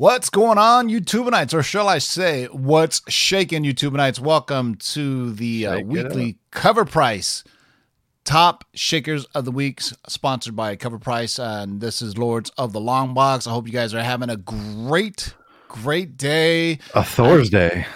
[0.00, 4.18] What's going on, YouTubeites, or shall I say, what's shaking, YouTubeites?
[4.18, 7.44] Welcome to the uh, weekly cover price
[8.24, 11.38] top shakers of the week, sponsored by Cover Price.
[11.38, 13.46] And this is Lords of the Long Box.
[13.46, 15.34] I hope you guys are having a great,
[15.68, 16.78] great day.
[16.94, 17.86] A Thursday.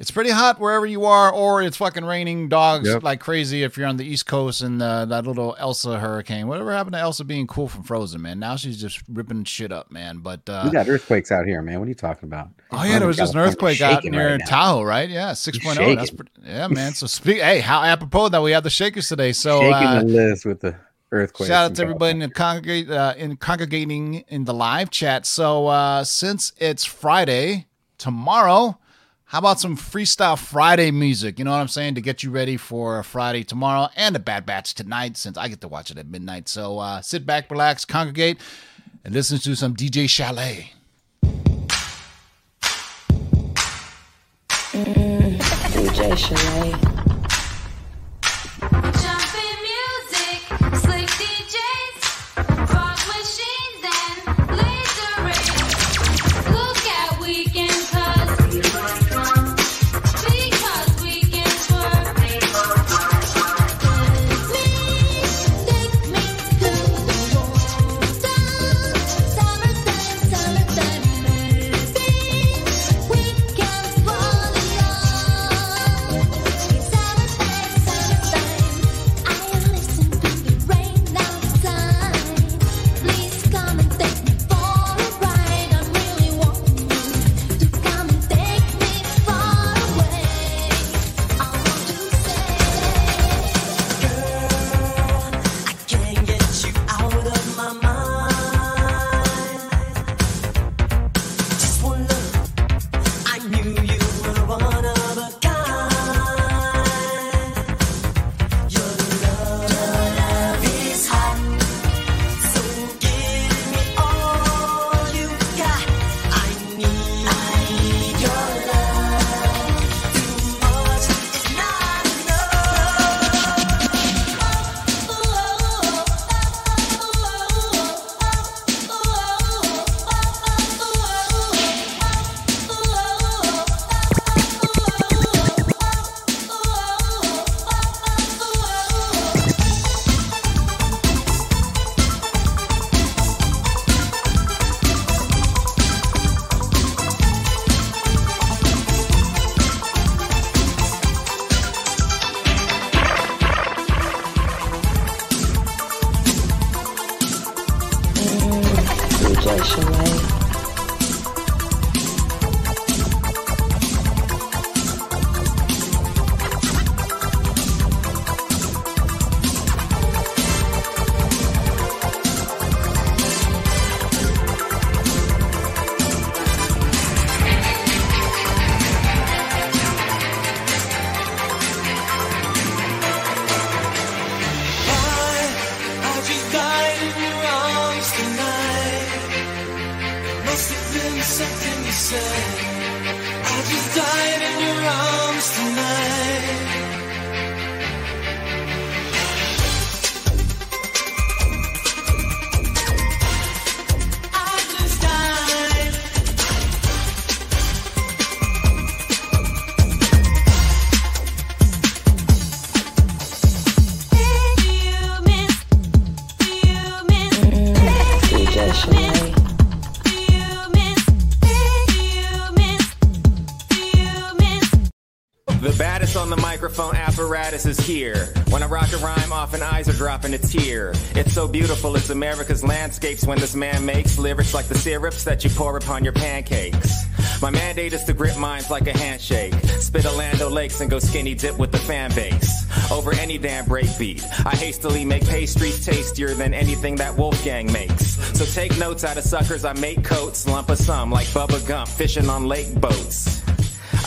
[0.00, 3.02] It's pretty hot wherever you are, or it's fucking raining dogs yep.
[3.02, 6.48] like crazy if you're on the East Coast and uh, that little Elsa hurricane.
[6.48, 8.38] Whatever happened to Elsa being cool from Frozen, man?
[8.38, 10.20] Now she's just ripping shit up, man.
[10.20, 11.80] But uh, we got earthquakes out here, man.
[11.80, 12.48] What are you talking about?
[12.70, 15.10] Oh yeah, there was just an earthquake out near right Tahoe, right?
[15.10, 15.94] Yeah, six oh.
[15.94, 16.94] That's pretty, yeah, man.
[16.94, 17.42] So speak.
[17.42, 19.32] hey, how apropos that we have the shakers today.
[19.32, 20.76] So shaking uh, the list with the
[21.12, 21.48] earthquake.
[21.48, 25.26] Shout out to everybody in the congregate uh, in congregating in the live chat.
[25.26, 27.66] So uh, since it's Friday
[27.98, 28.79] tomorrow
[29.30, 31.38] how about some Freestyle Friday music?
[31.38, 31.94] You know what I'm saying?
[31.94, 35.46] To get you ready for a Friday tomorrow and a Bad Batch tonight, since I
[35.46, 36.48] get to watch it at midnight.
[36.48, 38.38] So uh, sit back, relax, congregate,
[39.04, 40.72] and listen to some DJ Chalet.
[44.72, 46.99] DJ Chalet.
[232.20, 236.12] America's landscapes when this man makes lyrics like the syrups that you pour upon your
[236.12, 237.06] pancakes.
[237.40, 239.54] My mandate is to grip minds like a handshake.
[239.80, 242.66] Spit a Land O'Lakes and go skinny dip with the fan base.
[242.92, 244.22] Over any damn breakbeat.
[244.44, 248.16] I hastily make pastries tastier than anything that Wolfgang makes.
[248.38, 251.88] So take notes out of suckers, I make coats, lump of some like Bubba Gump,
[251.88, 253.39] fishing on lake boats.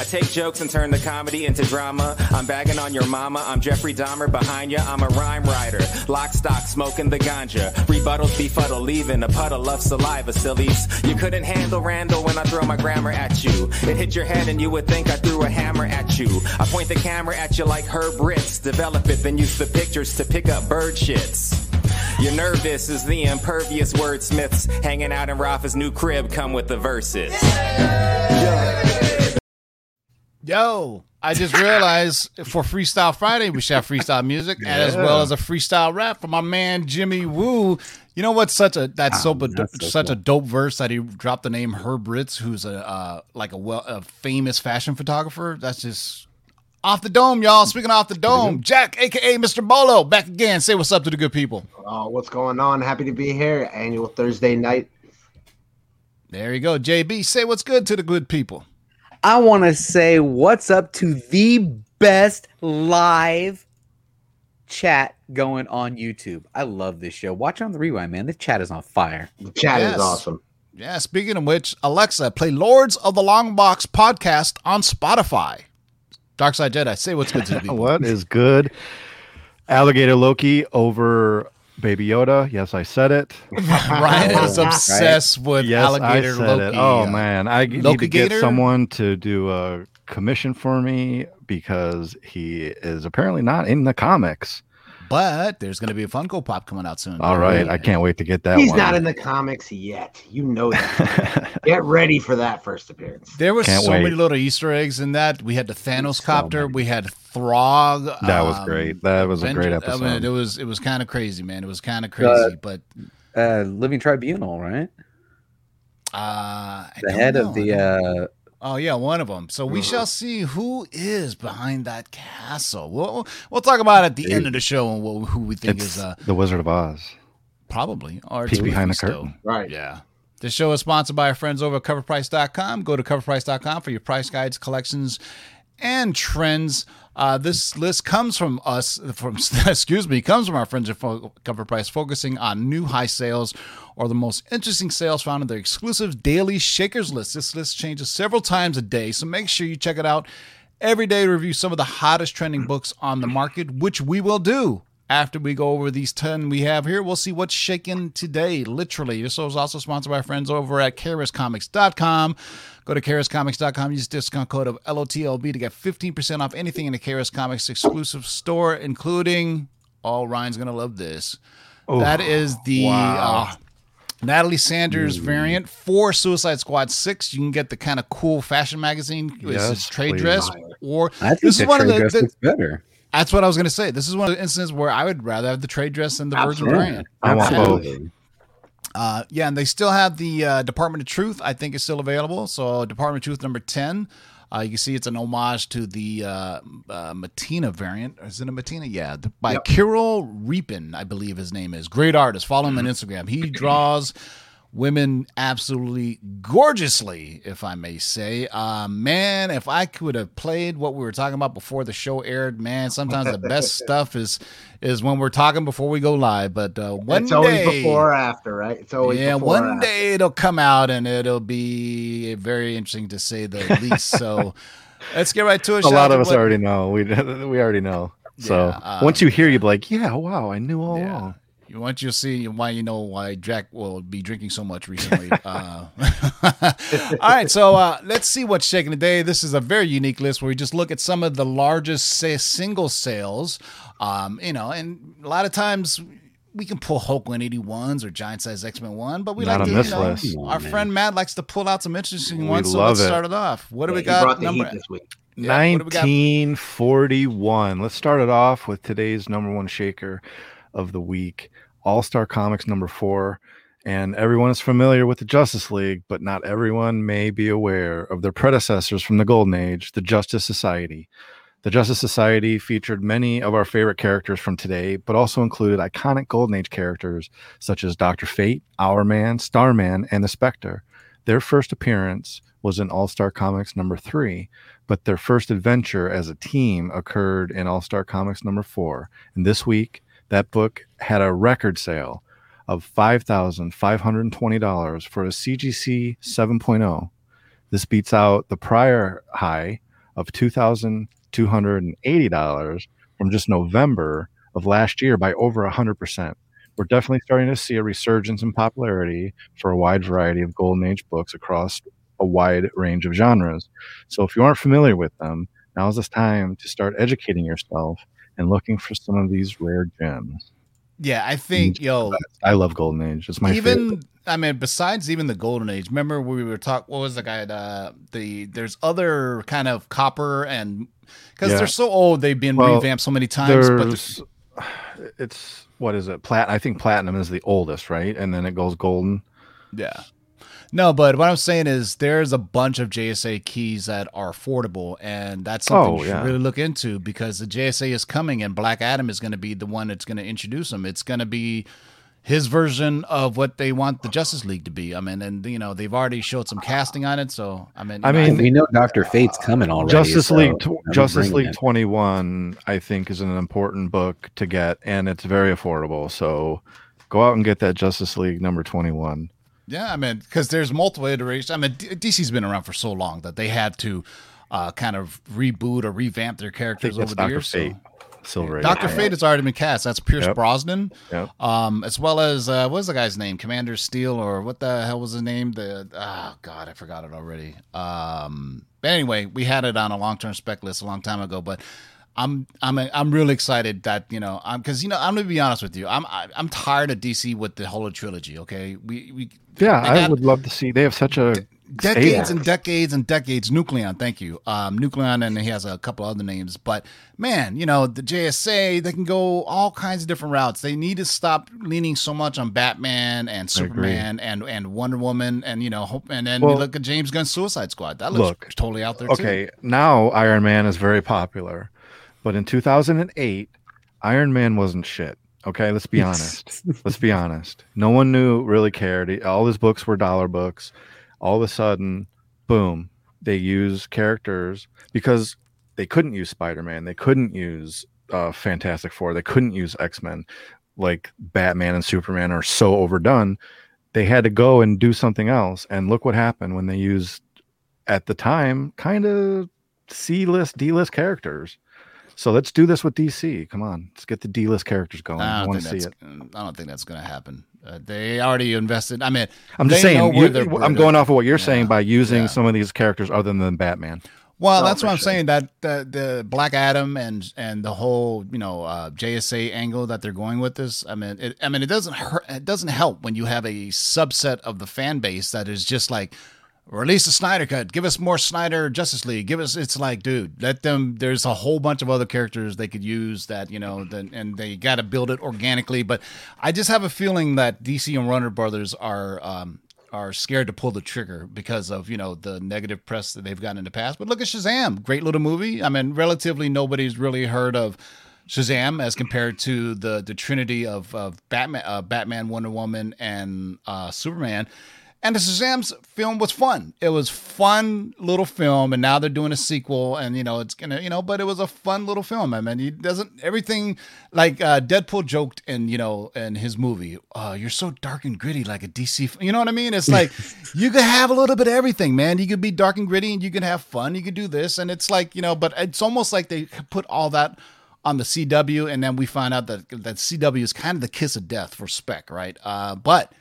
[0.04, 2.18] I take jokes and turn the comedy into drama.
[2.32, 3.42] I'm bagging on your mama.
[3.48, 4.84] I'm Jeffrey Dahmer behind ya.
[4.86, 5.80] I'm a rhyme writer.
[6.10, 7.72] Lock stock, smoking the ganja.
[7.86, 10.88] Rebuttals befuddle, leaving a puddle of saliva, sillies.
[11.06, 13.70] You couldn't handle Randall when I throw my grammar at you.
[13.84, 16.42] It hit your head and you would think I threw a hammer at you.
[16.60, 18.60] I point the camera at you like Herb Ritts.
[18.60, 21.58] Develop it, then use the pictures to pick up bird shits.
[22.20, 26.78] You're nervous as the impervious wordsmiths hanging out in Rafa's new crib come with the
[26.78, 27.34] verses.
[30.46, 35.32] Yo, I just realized for Freestyle Friday, we should have freestyle music as well as
[35.32, 37.80] a freestyle rap from my man Jimmy Woo.
[38.14, 40.92] You know what's such a that's so, Ah, that's so such a dope verse that
[40.92, 44.96] he dropped the name Herb Ritts, who's a uh, like a well a famous fashion
[44.96, 45.58] photographer.
[45.60, 46.28] That's just
[46.84, 47.66] off the dome, y'all.
[47.66, 49.66] Speaking off the dome, Jack, aka Mr.
[49.66, 50.60] Bolo, back again.
[50.60, 51.66] Say what's up to the good people.
[51.86, 52.82] Oh, what's going on?
[52.82, 53.70] Happy to be here.
[53.74, 54.90] Annual Thursday night.
[56.32, 57.24] There you go, JB.
[57.24, 58.66] Say what's good to the good people.
[59.24, 61.60] I want to say what's up to the
[62.00, 63.66] best live
[64.68, 66.44] chat going on YouTube.
[66.54, 67.34] I love this show.
[67.34, 68.26] Watch on the rewind, man.
[68.26, 69.30] The chat is on fire.
[69.40, 69.96] The chat Yes.
[69.96, 70.42] is awesome.
[70.76, 75.62] Yeah, speaking of which, Alexa, play Lords of the Long Box podcast on Spotify.
[76.36, 77.78] Dark Side Jedi, say what's good to the people.
[77.78, 78.72] What is good?
[79.70, 81.50] Alligator Loki over
[81.80, 82.52] Baby Yoda.
[82.52, 83.34] Yes, I said it.
[83.52, 86.78] Ryan is obsessed with yes, alligator I said Loki.
[86.78, 86.80] it.
[86.80, 92.66] Oh man, I need to get someone to do a commission for me because he
[92.68, 94.64] is apparently not in the comics.
[95.14, 97.22] But there's going to be a Funko Pop coming out soon.
[97.22, 98.80] All right, I can't wait to get that He's one.
[98.80, 100.20] not in the comics yet.
[100.32, 101.60] You know that.
[101.66, 103.36] Get ready for that first appearance.
[103.38, 104.02] There was Can't so wait.
[104.04, 105.44] many little Easter eggs in that.
[105.44, 106.62] We had the Thanos So copter.
[106.64, 106.74] many.
[106.74, 108.06] We had Throg.
[108.26, 109.04] that was um, great.
[109.04, 110.02] That was a Ben- great I episode.
[110.02, 111.64] mean, it was it was kind of crazy, man.
[111.64, 112.82] It was kind of crazy, but
[113.38, 114.90] Uh, Living Tribunal, right?
[116.14, 117.50] uh, The head know.
[117.50, 118.28] of the uh,
[118.66, 119.50] Oh yeah, one of them.
[119.50, 122.90] So we shall see who is behind that castle.
[122.90, 125.56] We'll we'll talk about it at the end of the show and what, who we
[125.56, 127.02] think it's is uh, the Wizard of Oz.
[127.70, 129.08] probably or Peek it's behind the Mephisto.
[129.08, 129.34] curtain.
[129.44, 129.70] Right.
[129.70, 130.00] Yeah.
[130.40, 132.84] This show is sponsored by our friends over at coverprice.com.
[132.84, 135.20] Go to coverprice.com for your price guides, collections,
[135.80, 136.86] and trends.
[137.16, 139.36] Uh, this list comes from us, from
[139.68, 143.54] excuse me, comes from our friends at Fo- Cover Price, focusing on new high sales
[143.96, 147.36] or the most interesting sales found in their exclusive daily Shakers list.
[147.36, 150.28] This list changes several times a day, so make sure you check it out
[150.82, 154.20] every day to review some of the hottest trending books on the market, which we
[154.20, 154.82] will do.
[155.14, 159.22] After we go over these 10 we have here, we'll see what's shaking today, literally.
[159.22, 162.36] This show is also sponsored by our friends over at KRSComics.com.
[162.86, 166.98] Go to KRSComics.com, use discount code of LOTLB to get 15% off anything in the
[167.00, 169.68] KRS Comics exclusive store, including,
[170.04, 171.38] oh, Ryan's going to love this.
[171.88, 173.54] that is the uh,
[174.24, 177.36] Natalie Sanders variant for Suicide Squad 6.
[177.36, 179.32] You can get the kind of cool fashion magazine.
[179.36, 180.22] It's Yes, this trade please.
[180.22, 180.50] dress.
[180.82, 182.84] Or I think this the is one of the, the- better.
[183.14, 183.92] That's what I was going to say.
[183.92, 186.30] This is one of the instances where I would rather have the trade dress than
[186.30, 186.78] the Virgin Absolutely.
[186.80, 187.08] variant.
[187.22, 187.60] I want both.
[187.80, 188.12] Absolutely.
[188.96, 191.40] Uh, yeah, and they still have the uh, Department of Truth.
[191.44, 192.48] I think is still available.
[192.48, 194.08] So Department of Truth number ten.
[194.56, 196.30] Uh, you can see it's an homage to the uh,
[196.88, 198.20] uh, Mattina variant.
[198.22, 198.86] Is it a Mattina?
[198.88, 199.66] Yeah, by Yep.
[199.66, 201.88] Kirill Repin, I believe his name is.
[201.88, 202.46] Great artist.
[202.46, 203.28] Follow him on Instagram.
[203.30, 204.14] He draws
[204.74, 208.48] women absolutely gorgeously, if I may say.
[208.48, 212.22] Uh, man, if I could have played what we were talking about before the show
[212.22, 214.40] aired, man, sometimes the best stuff is
[214.82, 216.54] is when we're talking before we go live.
[216.54, 218.80] But uh, one it's always day, before or after, right?
[218.80, 219.88] It's always yeah, before or one after.
[219.88, 224.10] day it'll come out and it'll be very interesting to say the least.
[224.10, 224.54] So
[225.16, 225.86] let's get right to it.
[225.86, 226.90] A lot of us what- already know.
[226.90, 228.12] We we already know.
[228.40, 231.12] So Yeah, um, once you hear, you'll be like, "Yeah, wow, I knew all Yeah.
[231.20, 231.36] along."
[231.74, 235.32] You want you see why you know why Jack will be drinking so much recently.
[235.44, 235.88] uh,
[237.20, 239.24] all right, so uh, let's see what's shaking today.
[239.24, 242.06] This is a very unique list where we just look at some of the largest
[242.06, 243.58] say, single sales.
[244.00, 246.00] Um, you know, and a lot of times
[246.54, 249.70] we can pull Hulk 181s or Giant Size X Men One, but we Not like
[249.70, 250.38] to, you know, list.
[250.38, 250.70] our Man.
[250.70, 252.72] friend Matt likes to pull out some interesting We ones.
[252.72, 253.06] So love let's it.
[253.06, 253.72] start it off.
[253.72, 254.40] What do we got?
[254.40, 255.02] number this week.
[255.36, 256.04] Yeah, we got?
[256.04, 257.80] 1941.
[257.80, 260.22] Let's start it off with today's number one shaker
[260.74, 261.52] of the week,
[261.84, 263.40] All Star Comics number four.
[263.86, 268.22] And everyone is familiar with the Justice League, but not everyone may be aware of
[268.22, 271.10] their predecessors from the Golden Age, the Justice Society.
[271.64, 276.28] The Justice Society featured many of our favorite characters from today, but also included iconic
[276.28, 278.26] Golden Age characters such as Dr.
[278.26, 280.84] Fate, Hourman, Starman, and the Spectre.
[281.26, 284.50] Their first appearance was in All Star Comics number three,
[284.88, 289.10] but their first adventure as a team occurred in All Star Comics number four.
[289.36, 290.03] And this week,
[290.34, 292.24] that book had a record sale
[292.68, 297.10] of $5,520 for a CGC 7.0.
[297.70, 299.80] This beats out the prior high
[300.16, 306.34] of $2,280 from just November of last year by over 100%.
[306.78, 310.84] We're definitely starting to see a resurgence in popularity for a wide variety of Golden
[310.84, 311.80] Age books across
[312.20, 313.70] a wide range of genres.
[314.08, 315.48] So if you aren't familiar with them,
[315.78, 318.00] now's the time to start educating yourself
[318.38, 320.52] and looking for some of these rare gems.
[321.00, 322.14] Yeah, I think yo,
[322.44, 323.28] I love Golden Age.
[323.30, 324.06] It's my even favorite.
[324.26, 326.92] I mean, besides even the golden age, remember we were talking.
[326.94, 327.42] What was the guy?
[327.42, 330.88] Uh, the there's other kind of copper and
[331.34, 331.58] because Yeah.
[331.58, 333.70] they're so old, they've been Well, revamped so many times.
[333.70, 334.64] But
[335.18, 336.22] it's what is it?
[336.24, 336.50] Plat.
[336.50, 338.16] I think platinum is the oldest, right?
[338.16, 339.24] And then it goes golden.
[339.76, 340.04] yeah,
[340.74, 340.92] no.
[340.94, 345.46] But what I'm saying is, there's a bunch of JSA keys that are affordable, and
[345.46, 346.20] that's something Oh, you yeah.
[346.22, 349.38] should really look into because the JSA is coming, and Black Adam is going to
[349.38, 350.86] be the one that's going to introduce them.
[350.86, 351.66] It's going to be
[352.26, 354.96] his version of what they want the Justice League to be.
[354.96, 358.02] I mean, and you know they've already showed some casting on it, so I mean,
[358.02, 359.92] you I know, mean, we know Doctor Fate's coming already.
[359.92, 361.54] Justice so League, tw- Justice League it.
[361.56, 366.10] 21, I think, is an important book to get, and it's very affordable.
[366.10, 366.62] So
[367.10, 369.30] go out and get that Justice League number 21.
[369.68, 371.50] Yeah, I mean, because there's multiple iterations.
[371.52, 374.04] I mean, D- DC's been around for so long that they had to
[374.52, 377.50] uh, kind of reboot or revamp their characters over the Doctor years.
[377.50, 377.90] Fate, So.
[378.26, 379.84] Silver Doctor Fate has already been cast.
[379.84, 380.36] That's Pierce Yep.
[380.36, 381.30] Brosnan, Yep.
[381.42, 383.38] um, as well as uh, what was the guy's name?
[383.38, 385.52] Commander Steel, or what the hell was his name?
[385.54, 387.56] The oh god, I forgot it already.
[387.74, 391.22] Um, but anyway, we had it on a long term spec list a long time
[391.22, 391.62] ago, but.
[392.16, 395.40] I'm I'm I'm really excited that you know I'm because you know I'm gonna be
[395.40, 398.38] honest with you I'm I, I'm tired of DC with the whole trilogy.
[398.40, 399.30] Okay, we we
[399.60, 400.72] Yeah, I got- would love to see.
[400.72, 403.50] They have such a decades and decades and decades.
[403.50, 404.40] Nuklon, thank you.
[404.46, 406.56] Um, Nuklon, and he has a couple other names.
[406.56, 406.86] But
[407.18, 410.62] man, you know the JSA, they can go all kinds of different routes.
[410.62, 415.44] They need to stop leaning so much on Batman and Superman and and Wonder Woman,
[415.46, 416.06] and you know, hope.
[416.12, 417.98] And then Well- we look at James Gunn's Suicide Squad.
[418.00, 419.08] That looks Look, totally out there.
[419.08, 419.14] too.
[419.14, 421.72] Okay, now Iron Man is very popular,
[422.24, 423.50] but in 2008,
[424.02, 425.18] Iron Man wasn't shit.
[425.46, 426.64] Okay, let's be honest.
[426.86, 427.66] let's be honest.
[427.76, 429.24] No one knew, really cared.
[429.24, 430.72] All his books were dollar books.
[431.20, 432.08] All of a sudden,
[432.48, 432.90] boom,
[433.22, 435.38] they use characters because
[435.76, 436.86] they couldn't use Spider Man.
[436.86, 439.14] They couldn't use uh, Fantastic Four.
[439.14, 440.26] They couldn't use X Men.
[440.76, 443.38] Like Batman and Superman are so overdone.
[443.94, 445.68] They had to go and do something else.
[445.70, 447.22] And look what happened when they used,
[447.88, 449.50] at the time, kind of
[449.88, 451.58] C list, D list characters.
[452.16, 453.50] So let's do this with DC.
[453.50, 455.22] Come on, let's get the D list characters going.
[455.22, 456.36] I, I don't, want think to see that's, it.
[456.36, 457.44] I don't think that's going to happen.
[457.66, 459.02] Uh, they already invested.
[459.02, 459.28] I mean,
[459.58, 460.14] I'm just saying.
[460.14, 462.28] You, I'm going off of what you're Yeah, saying by using yeah.
[462.28, 464.02] some of these characters other than Batman.
[464.40, 465.04] Well, No, that's what I'm sure.
[465.06, 465.28] saying.
[465.28, 470.02] That the the Black Adam and and the whole you know uh, JSA angle that
[470.02, 470.84] they're going with this.
[470.88, 472.26] I mean, it, I mean, it doesn't hurt.
[472.28, 475.90] It doesn't help when you have a subset of the fan base that is just
[475.90, 476.14] like.
[476.66, 477.72] Release the Snyder cut.
[477.72, 479.28] Give us more Snyder Justice League.
[479.28, 479.56] Give us.
[479.56, 480.96] It's like, dude, let them.
[480.98, 484.38] There's a whole bunch of other characters they could use that you know, then and
[484.38, 485.84] they got to build it organically.
[485.84, 486.02] But
[486.40, 489.60] I just have a feeling that DC and Warner Brothers are um,
[489.92, 493.40] are scared to pull the trigger because of you know the negative press that they've
[493.40, 494.00] gotten in the past.
[494.00, 495.62] But look at Shazam, great little movie.
[495.62, 497.78] I mean, relatively nobody's really heard of
[498.28, 503.60] Shazam as compared to the the trinity of of Batman, uh, Batman, Wonder Woman, and
[503.68, 504.48] uh, Superman.
[505.06, 506.74] And the Shazam's film was fun.
[506.80, 510.54] It was fun little film, and now they're doing a sequel, and you know it's
[510.54, 512.34] gonna, you know, but it was a fun little film.
[512.34, 513.78] I mean, he doesn't everything
[514.14, 516.98] like uh, Deadpool joked in you know in his movie.
[517.14, 519.04] Uh, you're so dark and gritty, like a DC.
[519.04, 519.74] f-" You know what I mean?
[519.74, 520.10] It's like
[520.56, 522.18] you could have a little bit of everything, man.
[522.18, 523.96] You could be dark and gritty, and you can have fun.
[523.96, 526.86] You could do this, and it's like you know, but it's almost like they put
[526.86, 527.38] all that
[527.84, 530.88] on the CW, and then we find out that that CW is kind of the
[530.88, 532.38] kiss of death for Spec, right?
[532.42, 533.12] Uh, but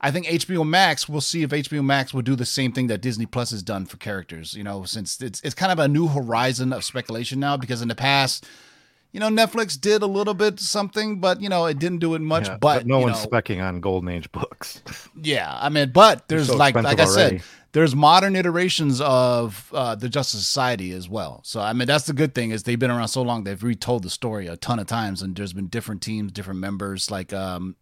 [0.00, 1.08] I think HBO Max.
[1.08, 3.84] We'll see if HBO Max will do the same thing that Disney Plus has done
[3.84, 4.54] for characters.
[4.54, 7.56] You know, since it's it's kind of a new horizon of speculation now.
[7.56, 8.46] Because in the past,
[9.12, 12.20] you know, Netflix did a little bit something, but you know, it didn't do it
[12.20, 12.46] much.
[12.46, 14.82] Yeah, but, no you one's know, specking on Golden Age books.
[15.22, 17.38] yeah, I mean, but there's so like like I already.
[17.38, 17.42] said,
[17.72, 21.40] there's modern iterations of uh, the Justice Society as well.
[21.44, 24.02] So I mean, that's the good thing is they've been around so long they've retold
[24.04, 27.76] the story a ton of times, and there's been different teams, different members, like um,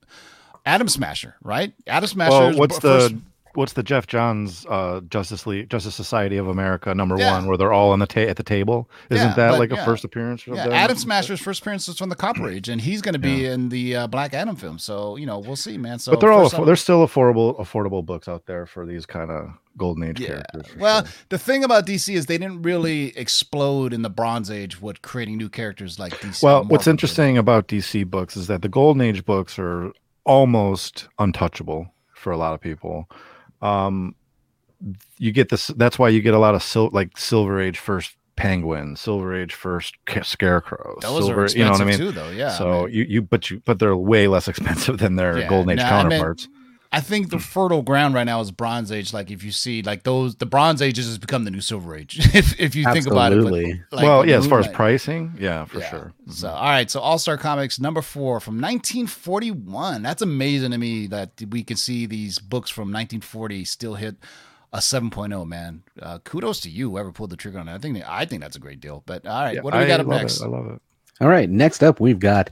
[0.68, 1.72] Atom Smasher, right?
[1.86, 2.30] Atom Smasher.
[2.30, 3.20] well, is what's first- the
[3.54, 7.32] what's the Geoff Johns uh, Justice League Justice Society of America number Yeah.
[7.32, 8.88] one where they're all on the ta- at the table?
[9.10, 10.46] Isn't Yeah, that but like a first appearance?
[10.46, 10.74] of Yeah, them?
[10.74, 13.70] Atom Smasher's first appearance was from the Copper Age, and he's going to be in
[13.70, 14.78] the uh, Black Adam film.
[14.78, 15.98] So you know, we'll see, man.
[15.98, 18.86] So but they're all first affo- time- there's still affordable affordable books out there for
[18.86, 20.28] these kind of golden age Yeah.
[20.28, 20.66] characters.
[20.78, 21.12] Well, sure.
[21.30, 25.36] the thing about DC is they didn't really explode in the Bronze Age with creating
[25.36, 26.42] new characters like DC.
[26.44, 29.90] Well, what's interesting about DC books is that the Golden Age books are
[30.28, 33.08] almost untouchable for a lot of people.
[33.62, 34.14] Um,
[35.18, 35.68] you get this.
[35.68, 39.52] That's why you get a lot of sil- like Silver Age first Penguin, Silver Age
[39.54, 41.44] first Ca- Scarecrow, Those Silver.
[41.44, 41.98] are You know what I expensive mean?
[41.98, 42.30] too, though.
[42.30, 42.54] Yeah.
[42.54, 45.48] I So mean, you you but you but they're way less expensive than their Yeah,
[45.48, 46.48] Golden Age no, I mean, counterparts.
[46.90, 49.12] I think the fertile ground right now is Bronze Age.
[49.12, 52.18] Like if you see like those, the Bronze Ages has become the new Silver Age.
[52.34, 53.42] if if you think about it.
[53.42, 53.52] But,
[53.96, 55.90] like, well, yeah, as far as pricing, yeah, for yeah.
[55.90, 56.12] sure.
[56.30, 56.90] So, all right.
[56.90, 60.02] So, All Star Comics number four from 1941.
[60.02, 64.16] That's amazing to me that we can see these books from 1940 still hit
[64.72, 65.46] a 7.0.
[65.46, 67.74] Man, uh, kudos to you, whoever pulled the trigger on that.
[67.74, 69.02] I think I think that's a great deal.
[69.04, 70.40] But all right, Yeah, what do we got up next?
[70.40, 70.44] It.
[70.44, 70.82] I love it.
[71.20, 72.48] All right, next up we've got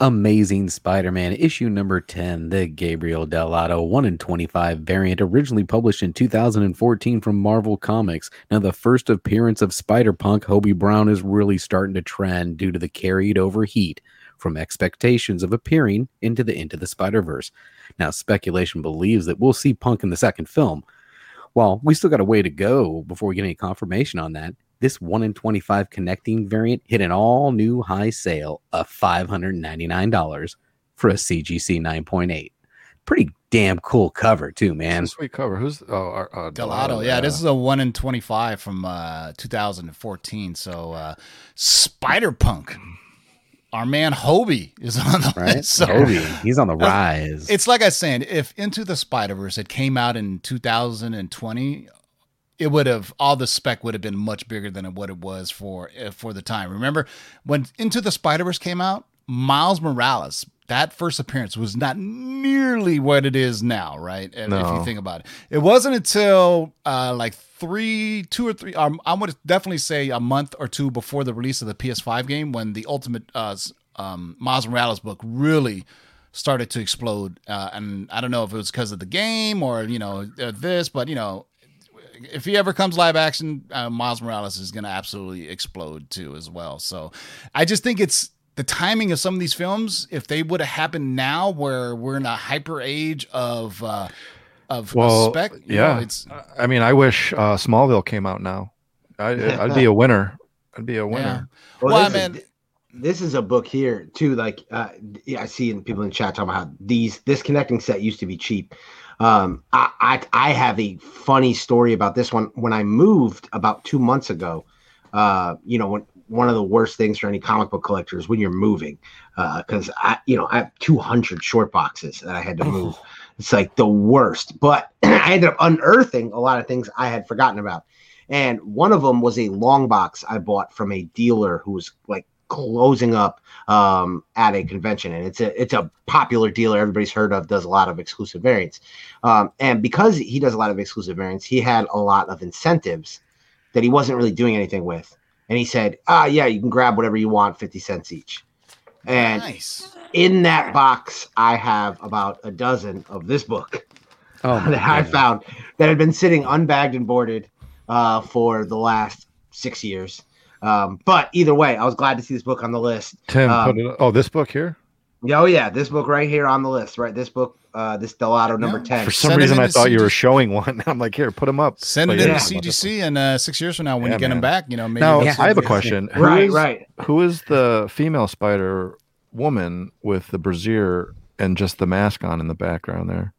[0.00, 6.12] Amazing Spider-Man issue number 10, the Gabriel Dell'Otto 1 in 25 variant originally published in
[6.12, 8.30] 2014 from Marvel Comics.
[8.48, 12.78] Now the first appearance of Spider-Punk Hobie Brown is really starting to trend due to
[12.78, 14.00] the carried over heat
[14.36, 17.50] from expectations of appearing into the Into the Spider-Verse.
[17.98, 20.84] Now speculation believes that we'll see Punk in the second film.
[21.54, 24.54] While we still got a way to go before we get any confirmation on that.
[24.80, 30.56] This 1 in 25 connecting variant hit an all new high sale of $599
[30.94, 32.52] for a CGC 9.8.
[33.04, 35.06] Pretty damn cool cover, too, man.
[35.06, 35.56] Sweet cover.
[35.56, 39.32] Who's oh our, uh, Dell'Otto, yeah, this is a one in twenty five from uh,
[39.38, 40.54] 2014.
[40.54, 41.14] So, uh,
[41.54, 42.76] Spider Punk,
[43.72, 45.56] our man Hobie is on the Right?
[45.56, 45.70] list.
[45.76, 47.48] So, Hobie, he's on the rise.
[47.48, 51.88] It's like I was saying, if Into the Spider Verse had came out in 2020,
[52.58, 55.50] it would have all the spec would have been much bigger than what it was
[55.50, 56.70] for uh, for the time.
[56.70, 57.06] Remember
[57.44, 60.46] when Into the Spider Verse came out, Miles Morales.
[60.66, 64.30] That first appearance was not nearly what it is now, right?
[64.34, 68.74] If, if you think about it, it wasn't until uh, like three, two or three.
[68.74, 72.26] Um, I would definitely say a month or two before the release of the PS5
[72.26, 73.56] game when the Ultimate uh,
[73.96, 75.84] um, Miles Morales book really
[76.32, 77.40] started to explode.
[77.46, 80.30] Uh, and I don't know if it was because of the game or you know
[80.40, 81.46] uh, this, but you know,
[82.32, 86.34] if he ever comes live action, uh, Miles Morales is going to absolutely explode too
[86.36, 86.78] as well.
[86.78, 87.12] So
[87.54, 90.08] I just think it's the timing of some of these films.
[90.10, 94.08] If they would have happened now, where we're in a hyper age of uh,
[94.68, 95.94] of, of Well, spec, you yeah.
[95.94, 96.26] know, it's
[96.58, 98.72] I mean, I wish uh, Smallville came out now.
[99.18, 99.30] I,
[99.64, 100.36] I'd be a winner.
[100.76, 101.02] I'd be a yeah.
[101.04, 101.48] winner.
[101.80, 102.44] Well, Well, this, man- is,
[102.92, 104.34] this is a book here too.
[104.34, 104.90] Like, uh,
[105.24, 108.20] yeah, I see in people in chat talking about how these this connecting set used
[108.20, 108.74] to be cheap.
[109.20, 112.50] Um, I, I I have a funny story about this one.
[112.54, 114.64] When I moved about two months ago,
[115.12, 118.28] uh, you know, when, one of the worst things for any comic book collector is
[118.28, 118.98] when you're moving,
[119.36, 122.98] Uh, because I, you know, I have 200 short boxes that I had to move.
[123.38, 124.58] It's like the worst.
[124.58, 127.84] But I ended up unearthing a lot of things I had forgotten about.
[128.28, 131.92] And one of them was a long box I bought from a dealer who was
[132.08, 137.12] like closing up um, at a convention, and it's a it's a popular dealer everybody's
[137.12, 137.46] heard of.
[137.46, 138.80] Does a lot of exclusive variants,
[139.22, 142.42] um, and because he does a lot of exclusive variants, he had a lot of
[142.42, 143.20] incentives
[143.72, 145.16] that he wasn't really doing anything with.
[145.48, 148.44] And he said, "Ah, yeah, you can grab whatever you want, fifty cents each."
[149.06, 149.96] And nice.
[150.12, 153.86] in that box, I have about a dozen of this book
[154.44, 155.44] oh, my that I found
[155.76, 157.48] that had been sitting unbagged and boarded
[157.88, 160.22] uh, for the last six years.
[160.62, 163.14] Um, but either way, I was glad to see this book on the list.
[163.28, 163.96] Tim, Um, put it.
[164.00, 164.76] Oh, this book here.
[165.22, 167.12] Yeah, Oh yeah, this book right here on the list, right?
[167.14, 168.84] This book, uh, this Dell'Otto number Yeah.
[168.84, 169.04] ten.
[169.04, 170.80] For some Send reason, I to thought you were showing one.
[170.86, 171.80] I'm like, here, put them up.
[171.80, 174.12] Send it But in to about CGC, and uh, six years from now, when Yeah,
[174.14, 175.34] you get them back, you know, maybe Now, Yeah.
[175.38, 176.08] I have a question.
[176.14, 176.86] Who right, is- right.
[177.06, 178.96] Who is the female Spider
[179.32, 183.32] woman with the brassiere and just the mask on in the background there?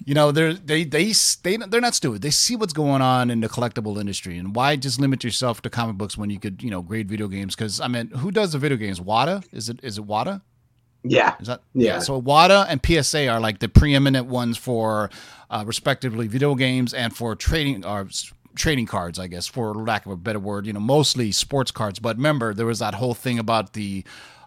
[0.03, 2.21] you know, they're they they they they're not stupid.
[2.21, 5.69] They see what's going on in the collectible industry, and why just limit yourself to
[5.69, 7.55] comic books when you could you know grade video games?
[7.55, 8.99] Because I mean, who does the video games?
[8.99, 10.41] WATA is it is it WATA?
[11.07, 11.35] Yeah.
[11.39, 11.99] Is that Yeah.
[11.99, 15.09] So WATA and PSA are like the preeminent ones for,
[15.49, 18.07] uh, respectively, video games and for trading or
[18.55, 20.65] trading cards, I guess, for lack of a better word.
[20.65, 21.99] You know, mostly sports cards.
[21.99, 24.03] But remember, there was that whole thing about the.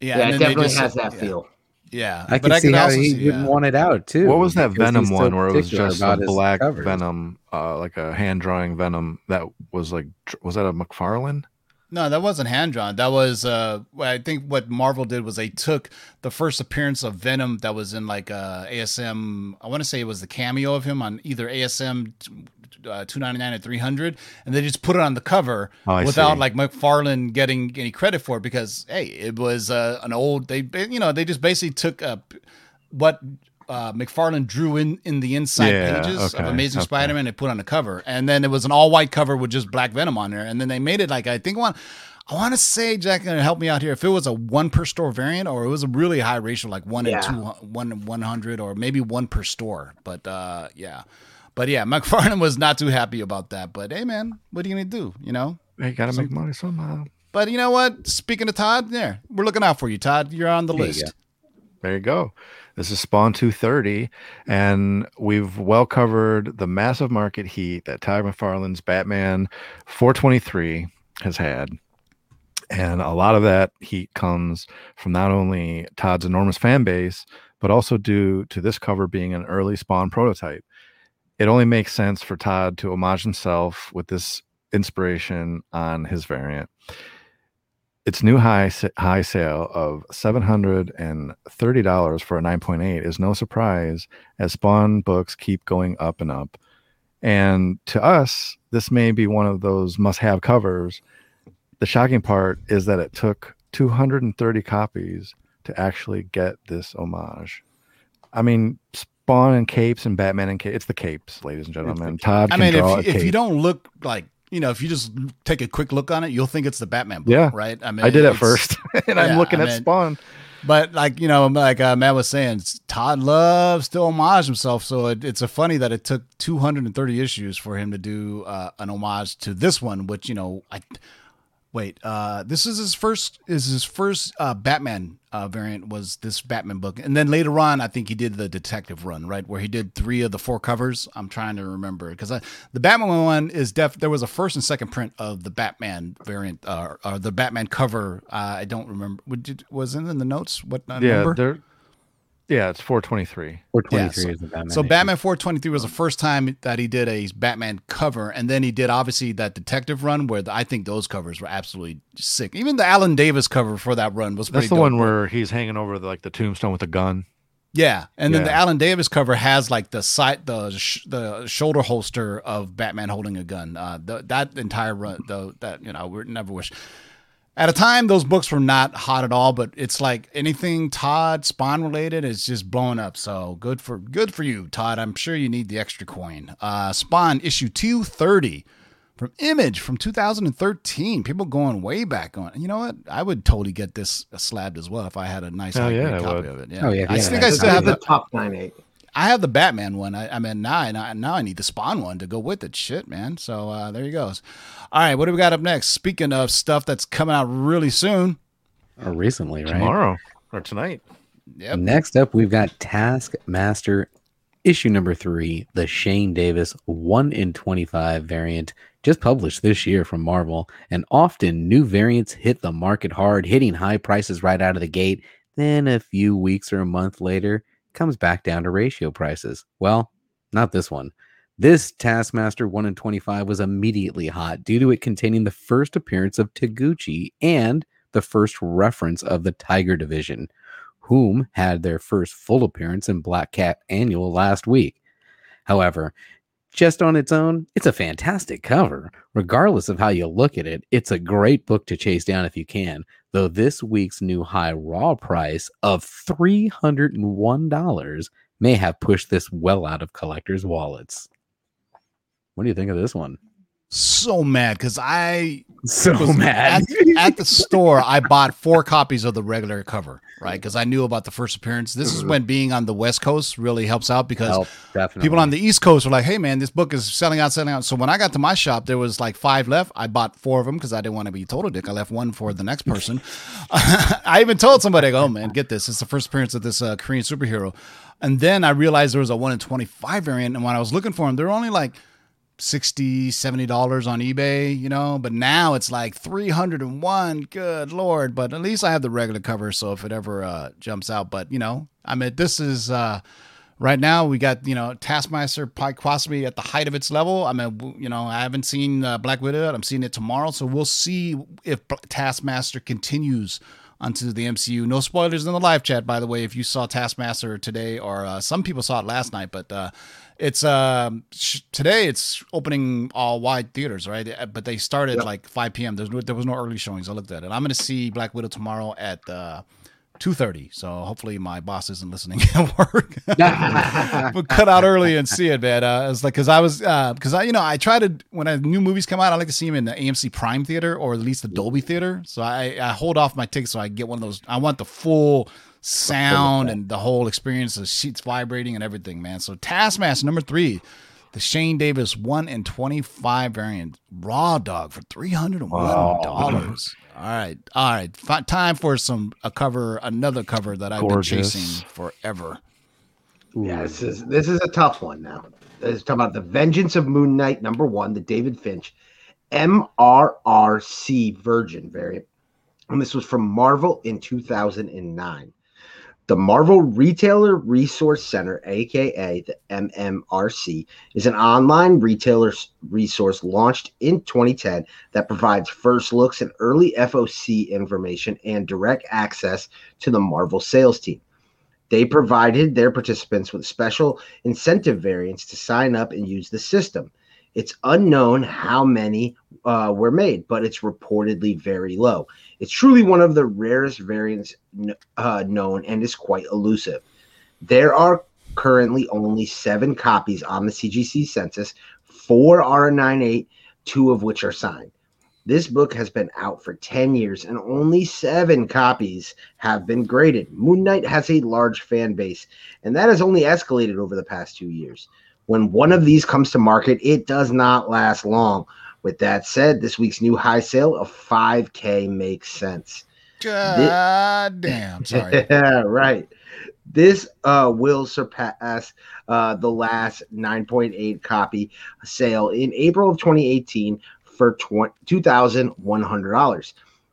[0.00, 1.48] Yeah, Yeah, and it definitely just- has that yeah, feel.
[1.92, 3.48] Yeah, I but can see how he see, wouldn't yeah.
[3.48, 4.28] want it out too.
[4.28, 6.84] What was that Venom so one where it was just a black covers.
[6.84, 10.06] Venom, uh, like a hand drawing Venom that was like,
[10.40, 11.42] was that a McFarlane?
[11.90, 12.94] No, that wasn't hand drawn.
[12.94, 15.90] That was uh I think what Marvel did was they took
[16.22, 19.98] the first appearance of Venom that was in like uh ASM I want to say
[19.98, 22.12] it was the cameo of him on either ASM
[22.86, 24.16] uh, 299 or 300
[24.46, 26.38] and they just put it on the cover Oh, without see.
[26.40, 30.68] like McFarlane getting any credit for it because hey, it was uh, an old they
[30.88, 32.16] you know, they just basically took uh,
[32.90, 33.20] what
[33.68, 36.84] uh, McFarlane drew in in the inside Yeah, pages okay, of Amazing okay.
[36.86, 37.24] Spider-Man.
[37.24, 39.92] They put on the cover, and then it was an all-white cover with just Black
[39.92, 40.40] Venom on there.
[40.44, 41.74] And then they made it like I think one.
[42.28, 43.92] I want to say, Jack, and help me out here.
[43.92, 46.68] If it was a one per store variant, or it was a really high ratio,
[46.70, 47.14] like one Yeah.
[47.14, 49.94] and two, one and one hundred, or maybe one per store.
[50.04, 51.02] But uh, yeah,
[51.54, 53.72] but yeah, McFarlane was not too happy about that.
[53.72, 55.14] But hey, man, what are you gonna do?
[55.22, 55.58] You know.
[55.78, 57.04] Hey, gotta make money somehow.
[57.32, 58.06] But you know what?
[58.06, 60.32] Speaking of Todd, there we're looking out for you, Todd.
[60.32, 61.04] You're on the There you list.
[61.04, 61.10] go.
[61.82, 62.32] There you go.
[62.76, 64.08] This is Spawn 230,
[64.46, 69.48] and we've well covered the massive market heat that Todd McFarlane's Batman
[69.86, 70.86] 423
[71.22, 71.70] has had.
[72.70, 77.26] And a lot of that heat comes from not only Todd's enormous fan base,
[77.60, 80.64] but also due to this cover being an early Spawn prototype.
[81.40, 84.42] It only makes sense for Todd to homage himself with this
[84.74, 86.68] inspiration on his variant.
[88.04, 92.82] Its new high high sale of seven hundred and thirty dollars for a nine point
[92.82, 94.06] eight is no surprise,
[94.38, 96.58] as Spawn books keep going up and up.
[97.22, 101.00] And to us, this may be one of those must-have covers.
[101.78, 106.56] The shocking part is that it took two hundred and thirty copies to actually get
[106.68, 107.64] this homage.
[108.32, 108.78] I mean,
[109.30, 110.76] Spawn and capes and Batman and capes.
[110.76, 112.18] It's the capes, ladies and gentlemen.
[112.18, 115.12] Todd I mean, if if you don't look like you know, if you just
[115.44, 117.50] take a quick look on it, you'll think it's the Batman book, Yeah.
[117.54, 117.78] right?
[117.82, 120.18] I mean, I did at first, and I'm looking I at Spawn.
[120.66, 124.82] But like you know, like uh, Matt was saying, Todd loves to homage himself.
[124.82, 128.70] So it, it's a funny that it took 230 issues for him to do uh,
[128.80, 130.80] an homage to this one, which you know, I
[131.72, 131.98] wait.
[132.02, 133.38] Uh, this is his first.
[133.46, 137.80] Is his first uh, Batman uh, variant was this Batman book, and then later on,
[137.80, 140.58] I think he did the detective run, right, where he did three of the four
[140.58, 141.08] covers.
[141.14, 143.94] I'm trying to remember because the Batman one is def.
[143.98, 147.66] There was a first and second print of the Batman variant, uh, or the Batman
[147.68, 148.22] cover.
[148.28, 149.22] Uh, I don't remember.
[149.70, 150.64] Was it in the notes?
[150.64, 151.34] What Yeah, number?
[151.34, 151.58] they're
[152.50, 153.60] yeah, it's 423.
[153.72, 154.70] Or 23 Yeah, so- is the Batman.
[154.70, 154.88] So issue.
[154.88, 158.72] Batman 423 was the first time that he did a Batman cover, and then he
[158.72, 162.54] did obviously that detective run where the, I think those covers were absolutely sick.
[162.54, 164.82] Even the Alan Davis cover for that run was pretty That's the dope.
[164.82, 167.24] one where he's hanging over the, like the tombstone with a gun.
[167.72, 171.82] yeah, and then the Alan Davis cover has like the side the sh- the shoulder
[171.82, 173.76] holster of Batman holding a gun.
[173.76, 176.72] Uh, the, that entire run, though, that you know, we never wish.
[177.60, 181.44] At a time, those books were not hot at all, but it's like anything Todd
[181.44, 183.18] Spawn related is just blowing up.
[183.18, 184.98] So good for good for you, Todd.
[184.98, 186.56] I'm sure you need the extra coin.
[186.58, 188.64] Uh, Spawn issue 230
[189.14, 191.22] from Image from 2013.
[191.22, 192.50] People going way back on.
[192.56, 192.96] You know what?
[193.06, 196.18] I would totally get this slabbed as well if I had a nice Oh, yeah,
[196.18, 196.46] copy would.
[196.46, 196.70] of it.
[196.70, 196.86] Yeah.
[196.88, 198.72] Oh, yeah, I you think i still have the the top nine eight.
[199.14, 200.14] I have the Batman one.
[200.14, 202.76] I, I mean, now I now I need the Spawn one to go with it.
[202.76, 203.36] Shit, man.
[203.36, 204.42] So uh, there you goes.
[204.92, 205.88] All right, what do we got up next?
[205.88, 208.38] Speaking of stuff that's coming out really soon.
[209.04, 209.72] Or recently, right?
[209.72, 210.16] Tomorrow
[210.52, 211.00] or tonight.
[211.56, 211.78] Yep.
[211.78, 214.08] Next up, we've got Taskmaster
[214.64, 220.20] issue number three, the Shane Davis 1 in 25 variant just published this year from
[220.20, 224.80] Marvel, and often new variants hit the market hard, hitting high prices right out of
[224.80, 225.24] the gate.
[225.56, 229.64] Then a few weeks or a month later, comes back down to ratio prices.
[229.78, 230.10] Well,
[230.52, 231.12] not this one.
[231.58, 236.38] This Taskmaster 1 in 25 was immediately hot due to it containing the first appearance
[236.38, 240.48] of Taegukgi and the first reference of the Tiger Division,
[241.00, 245.02] whom had their first full appearance in Black Cat Annual last week.
[245.64, 246.14] However,
[246.72, 249.10] just on its own, it's a fantastic cover.
[249.34, 252.56] Regardless of how you look at it, it's a great book to chase down if
[252.56, 253.04] you can.
[253.32, 258.28] Though this week's new high raw price of $301
[258.60, 261.28] may have pushed this well out of collectors' wallets.
[262.54, 263.38] What do you think of this one?
[263.92, 266.82] So mad because I So mad.
[266.82, 270.60] At, at the store, I bought four copies of the regular cover, right?
[270.60, 271.94] Because I knew about the first appearance.
[271.94, 274.68] This is when being on the West Coast really helps out because
[275.20, 277.72] people on the East Coast were like, "Hey, man, this book is selling out, selling
[277.74, 279.90] out." So when I got to my shop, there was like five left.
[279.96, 281.88] I bought four of them because I didn't want to be total dick.
[281.88, 283.20] I left one for the next person.
[283.72, 285.88] I even told somebody, I go, "Oh man, get this!
[285.88, 287.74] It's the first appearance of this uh, Korean superhero."
[288.20, 290.78] And then I realized there was a one in twenty five variant, and when I
[290.78, 291.94] was looking for them, they're only like
[292.60, 298.52] 60 70 dollars on ebay you know but now it's like 301 good lord but
[298.52, 301.50] at least i have the regular cover so if it ever uh, jumps out but
[301.50, 303.20] you know i mean this is uh
[303.78, 307.52] right now we got you know taskmaster possibly at the height of its level i
[307.52, 309.74] mean you know i haven't seen uh, black widow yet.
[309.74, 313.58] i'm seeing it tomorrow so we'll see if taskmaster continues
[314.00, 314.86] onto the MCU.
[314.86, 316.42] No spoilers in the live chat, by the way.
[316.42, 319.90] If you saw Taskmaster today, or uh, some people saw it last night, but uh,
[320.40, 322.06] it's um, sh- today.
[322.08, 324.26] It's opening all wide theaters, right?
[324.28, 325.24] Uh, But they started Yep.
[325.24, 325.96] like 5 p.m.
[325.96, 327.08] There's no, there was no early showings.
[327.08, 327.50] I looked at it.
[327.52, 329.62] I'm going to see Black Widow tomorrow at uh,
[330.18, 330.68] 2:30.
[330.74, 333.14] So hopefully my boss isn't listening at work.
[333.26, 335.82] but cut out early and see it, man.
[335.84, 338.56] Uh, it's like because I was because I you know I try to when I,
[338.56, 341.14] new movies come out, I like to see them in the AMC Prime theater or
[341.14, 342.22] at least the Dolby theater.
[342.26, 344.42] So I, I hold off my tickets so I get one of those.
[344.46, 345.48] I want the full
[345.80, 349.40] sound and the whole experience, the sheets vibrating and everything, man.
[349.40, 350.80] So Taskmaster number three.
[351.32, 355.84] The Shane Davis one in twenty five variant raw dog for three hundred and one
[355.84, 356.96] dollars.
[357.16, 358.16] All right, all right.
[358.16, 361.30] Fi- time for some a cover, another cover that I've Gorgeous.
[361.30, 362.58] been chasing forever.
[363.54, 365.44] Yeah, this is this is a tough one now.
[365.78, 368.92] This is talking about the Vengeance of Moon Knight number one, the David Finch
[369.52, 372.26] MRRC Virgin variant,
[372.88, 375.52] and this was from Marvel in 2009.
[376.30, 382.52] The Marvel Retailer Resource Center, aka the MMRC, is an online retailer
[382.88, 389.68] resource launched in 2010 that provides first looks and early FOC information and direct access
[389.98, 391.20] to the Marvel sales team.
[391.88, 397.10] They provided their participants with special incentive variants to sign up and use the system.
[397.56, 402.28] It's unknown how many uh, were made, but it's reportedly very low.
[402.60, 404.54] It's truly one of the rarest variants
[405.16, 407.02] uh, known and is quite elusive.
[407.62, 411.74] There are currently only seven copies on the CGC census.
[412.04, 413.46] Four are a 9.8,
[413.86, 414.92] two of which are signed.
[415.46, 420.52] This book has been out for 10 years and only seven copies have been graded.
[420.52, 422.46] Moon Knight has a large fan base,
[422.84, 425.08] and that has only escalated over the past two years.
[425.46, 428.66] When one of these comes to market, it does not last long.
[429.02, 433.04] With that said, this week's new high sale of 5K makes sense.
[433.40, 435.04] God damn.
[435.04, 435.46] Sorry.
[435.50, 436.28] Yeah, right.
[436.92, 438.92] This uh, will surpass
[439.28, 441.70] uh, the last 9.8 copy
[442.04, 446.72] sale in April of 2018 for $2,100.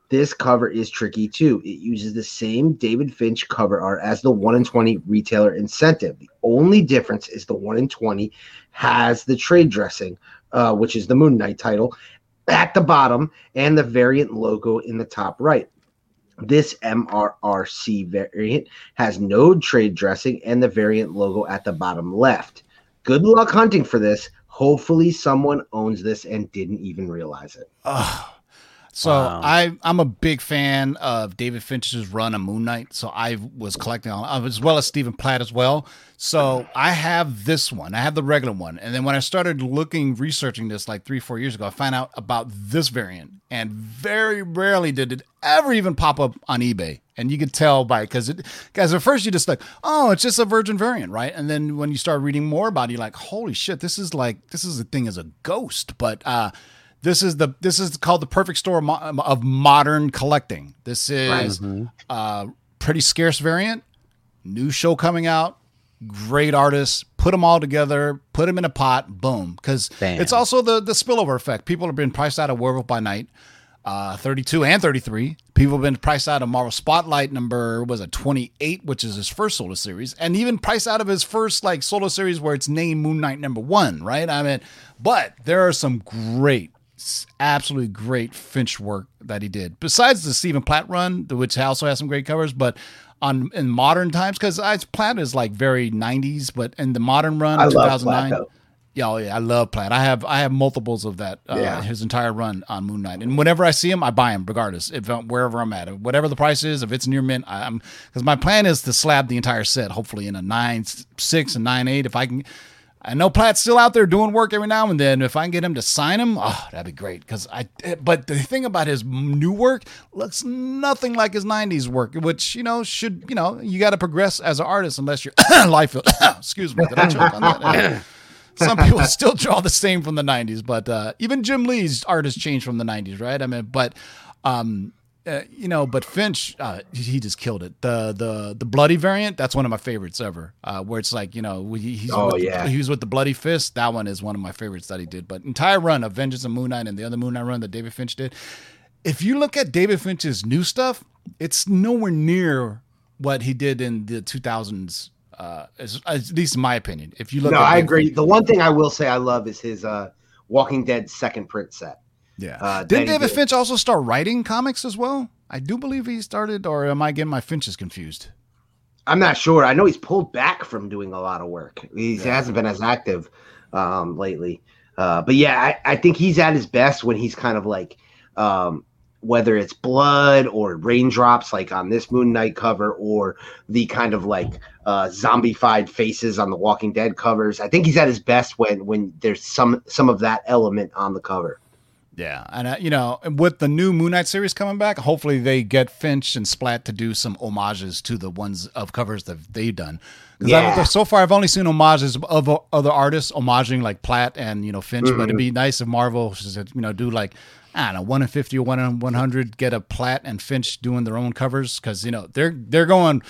[0.10, 1.62] This cover is tricky too.
[1.66, 6.18] It uses the same David Finch cover art as the 1 in 20 retailer incentive.
[6.18, 8.32] The only difference is the 1 in 20
[8.72, 10.18] has the trade dressing,
[10.52, 11.96] uh, which is the Moon Knight title,
[12.48, 15.70] at the bottom and the variant logo in the top right.
[16.40, 22.64] This MRRC variant has no trade dressing and the variant logo at the bottom left.
[23.04, 24.30] Good luck hunting for this.
[24.48, 27.70] Hopefully, someone owns this and didn't even realize it.
[28.98, 29.42] So Wow.
[29.44, 32.96] I I'm a big fan of David Finch's run of Moon Knight.
[32.96, 35.86] So I was collecting all uh, as well as Stephen Platt as well.
[36.18, 37.94] So I have this one.
[37.94, 38.80] I have the regular one.
[38.80, 41.94] And then when I started looking researching this like three four years ago, I found
[41.94, 43.34] out about this variant.
[43.52, 47.02] And very rarely did it ever even pop up on eBay.
[47.18, 50.24] And you could tell by because it guys at first you just like oh it's
[50.24, 53.00] just a virgin variant right and then when you start reading more about it you're
[53.00, 56.52] like holy shit this is like this is a thing as a ghost but uh
[57.08, 58.78] this is the this is called the perfect store
[59.22, 60.76] of modern collecting.
[60.84, 61.60] This is
[62.10, 62.48] uh
[62.80, 63.84] pretty scarce variant.
[64.44, 65.58] New show coming out.
[66.06, 67.06] Great artist.
[67.18, 69.54] Put them all together, put them in a pot, boom.
[69.56, 69.90] Because
[70.20, 71.66] it's also the the spillover effect.
[71.66, 73.28] People have been priced out of Werewolf by Night,
[73.86, 75.38] uh, 32 and 33.
[75.54, 79.30] People have been priced out of Marvel Spotlight number was it 28, which is his
[79.30, 82.68] first solo series, and even priced out of his first like solo series where it's
[82.68, 84.04] named Moon Knight number one.
[84.04, 84.30] Right?
[84.30, 84.60] I mean,
[85.00, 86.72] but there are some great
[87.40, 89.80] absolutely great Finch work that he did.
[89.80, 92.78] Besides the Stephen Platt run, the- which also has some great covers, but
[93.22, 94.60] on in modern times, because
[94.92, 98.30] Platt is like very '90s, but in the modern run, I 2009.
[98.30, 98.52] Platt, though.
[98.94, 99.92] Yeah, oh yeah, I love Platt.
[99.92, 101.40] I have I have multiples of that.
[101.48, 101.82] Uh, Yeah.
[101.84, 104.90] his entire run on Moon Knight, and whenever I see him, I buy him regardless
[104.92, 106.82] if I'm, wherever I'm at, whatever the price is.
[106.82, 110.28] If it's near mint, I'm because my plan is to slab the entire set, hopefully
[110.28, 110.84] in a nine
[111.18, 112.08] six and nine eight.
[112.08, 112.44] If I can,
[113.08, 115.22] I know Platt's still out there doing work every now and then.
[115.22, 117.22] If I can get him to sign him, oh, that'd be great.
[117.22, 117.70] Because I,
[118.02, 122.64] but the thing about his new work looks nothing like his '90s work, which you
[122.64, 125.34] know should you know you got to progress as an artist unless your
[125.68, 125.96] life.
[126.38, 128.04] excuse me, did I choke on that?
[128.56, 132.26] Some people still draw the same from the '90s, but uh, even Jim Lee's art
[132.26, 133.42] has changed from the '90s, right?
[133.42, 133.96] I mean, but.
[134.44, 134.94] Um,
[135.28, 137.80] uh, you know, but Finch, uh, he just killed it.
[137.82, 140.54] The the the bloody variant, that's one of my favorites ever.
[140.64, 142.68] Uh, where it's like, you know, he, he's Oh, with, yeah.
[142.68, 143.76] he was with the bloody fist.
[143.76, 145.28] That one is one of my favorites that he did.
[145.28, 147.70] But entire run of Vengeance and Moon Knight and the other Moon Knight run that
[147.72, 148.34] David Finch did.
[149.04, 151.04] If you look at David Finch's new stuff,
[151.40, 152.82] it's nowhere near
[153.18, 155.10] what he did in the 2000s.
[155.38, 157.14] Uh, as, at least in my opinion.
[157.18, 158.04] If you look, No, I David agree.
[158.06, 160.10] Finch- The one thing I will say I love is his uh,
[160.50, 162.00] Walking Dead second print set.
[162.38, 162.58] Yeah.
[162.62, 163.36] Uh, Didn't David did.
[163.36, 165.30] Finch also start writing comics as well?
[165.50, 168.28] I do believe he started, or am I getting my Finches confused?
[169.08, 169.64] I'm not sure.
[169.64, 171.88] I know he's pulled back from doing a lot of work.
[171.96, 173.30] He hasn't been as active
[173.72, 174.62] um, lately.
[174.98, 177.98] Uh, but yeah, I, I think he's at his best when he's kind of like,
[178.36, 178.84] um,
[179.22, 183.38] whether it's blood or raindrops, like on this Moon Knight cover, or
[183.70, 187.60] the kind of like uh, zombified faces on the Walking Dead covers.
[187.60, 191.14] I think he's at his best when when there's some some of that element on
[191.14, 191.60] the cover.
[192.18, 195.62] Yeah, and uh, you know, with the new Moon Knight series coming back, hopefully they
[195.62, 199.76] get Finch and Splat to do some homages to the ones of covers that they've
[199.76, 200.00] done.
[200.40, 200.84] Because Yeah.
[200.84, 204.72] so far, I've only seen homages of o- other artists homaging like Platt and you
[204.72, 205.08] know Finch.
[205.16, 207.36] But it'd be nice if Marvel, should, you know, do like
[207.76, 210.42] I don't know, one in fifty or one in one hundred, get a Platt and
[210.42, 213.22] Finch doing their own covers because you know they're they're going.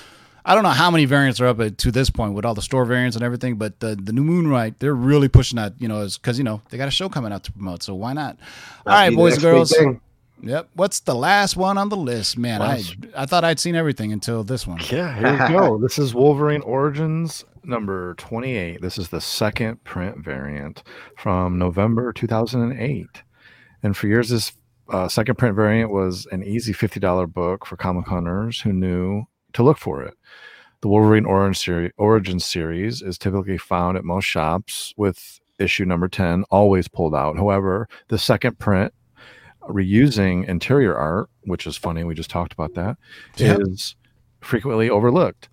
[0.47, 2.61] I don't know how many variants are up at, to this point with all the
[2.61, 5.89] store variants and everything, but the the new Moon Knight, they're really pushing that, you
[5.89, 8.37] know, because you know they got a show coming out to promote, so why not?
[8.85, 9.71] All right, That'd be the boys and girls.
[9.71, 10.01] thing.
[10.43, 10.69] Yep.
[10.75, 12.61] What's the last one on the list, man?
[12.61, 12.81] I
[13.15, 14.79] I thought I'd seen everything until this one.
[14.89, 15.77] Yeah, here we go.
[15.79, 18.81] This is Wolverine Origins number 28.
[18.81, 20.81] This is the second print variant
[21.17, 23.05] from November 2008.
[23.83, 24.53] And for years, this
[24.89, 29.63] uh, second print variant was an easy $50 book for comic hunters who knew to
[29.63, 30.13] look for it.
[30.81, 36.07] The Wolverine Orange series, Origins series is typically found at most shops with issue number
[36.07, 37.35] 10 always pulled out.
[37.35, 38.93] However, the second print
[39.61, 42.97] reusing interior art, which is funny, we just talked about that,
[43.37, 43.95] is
[44.41, 45.49] frequently overlooked.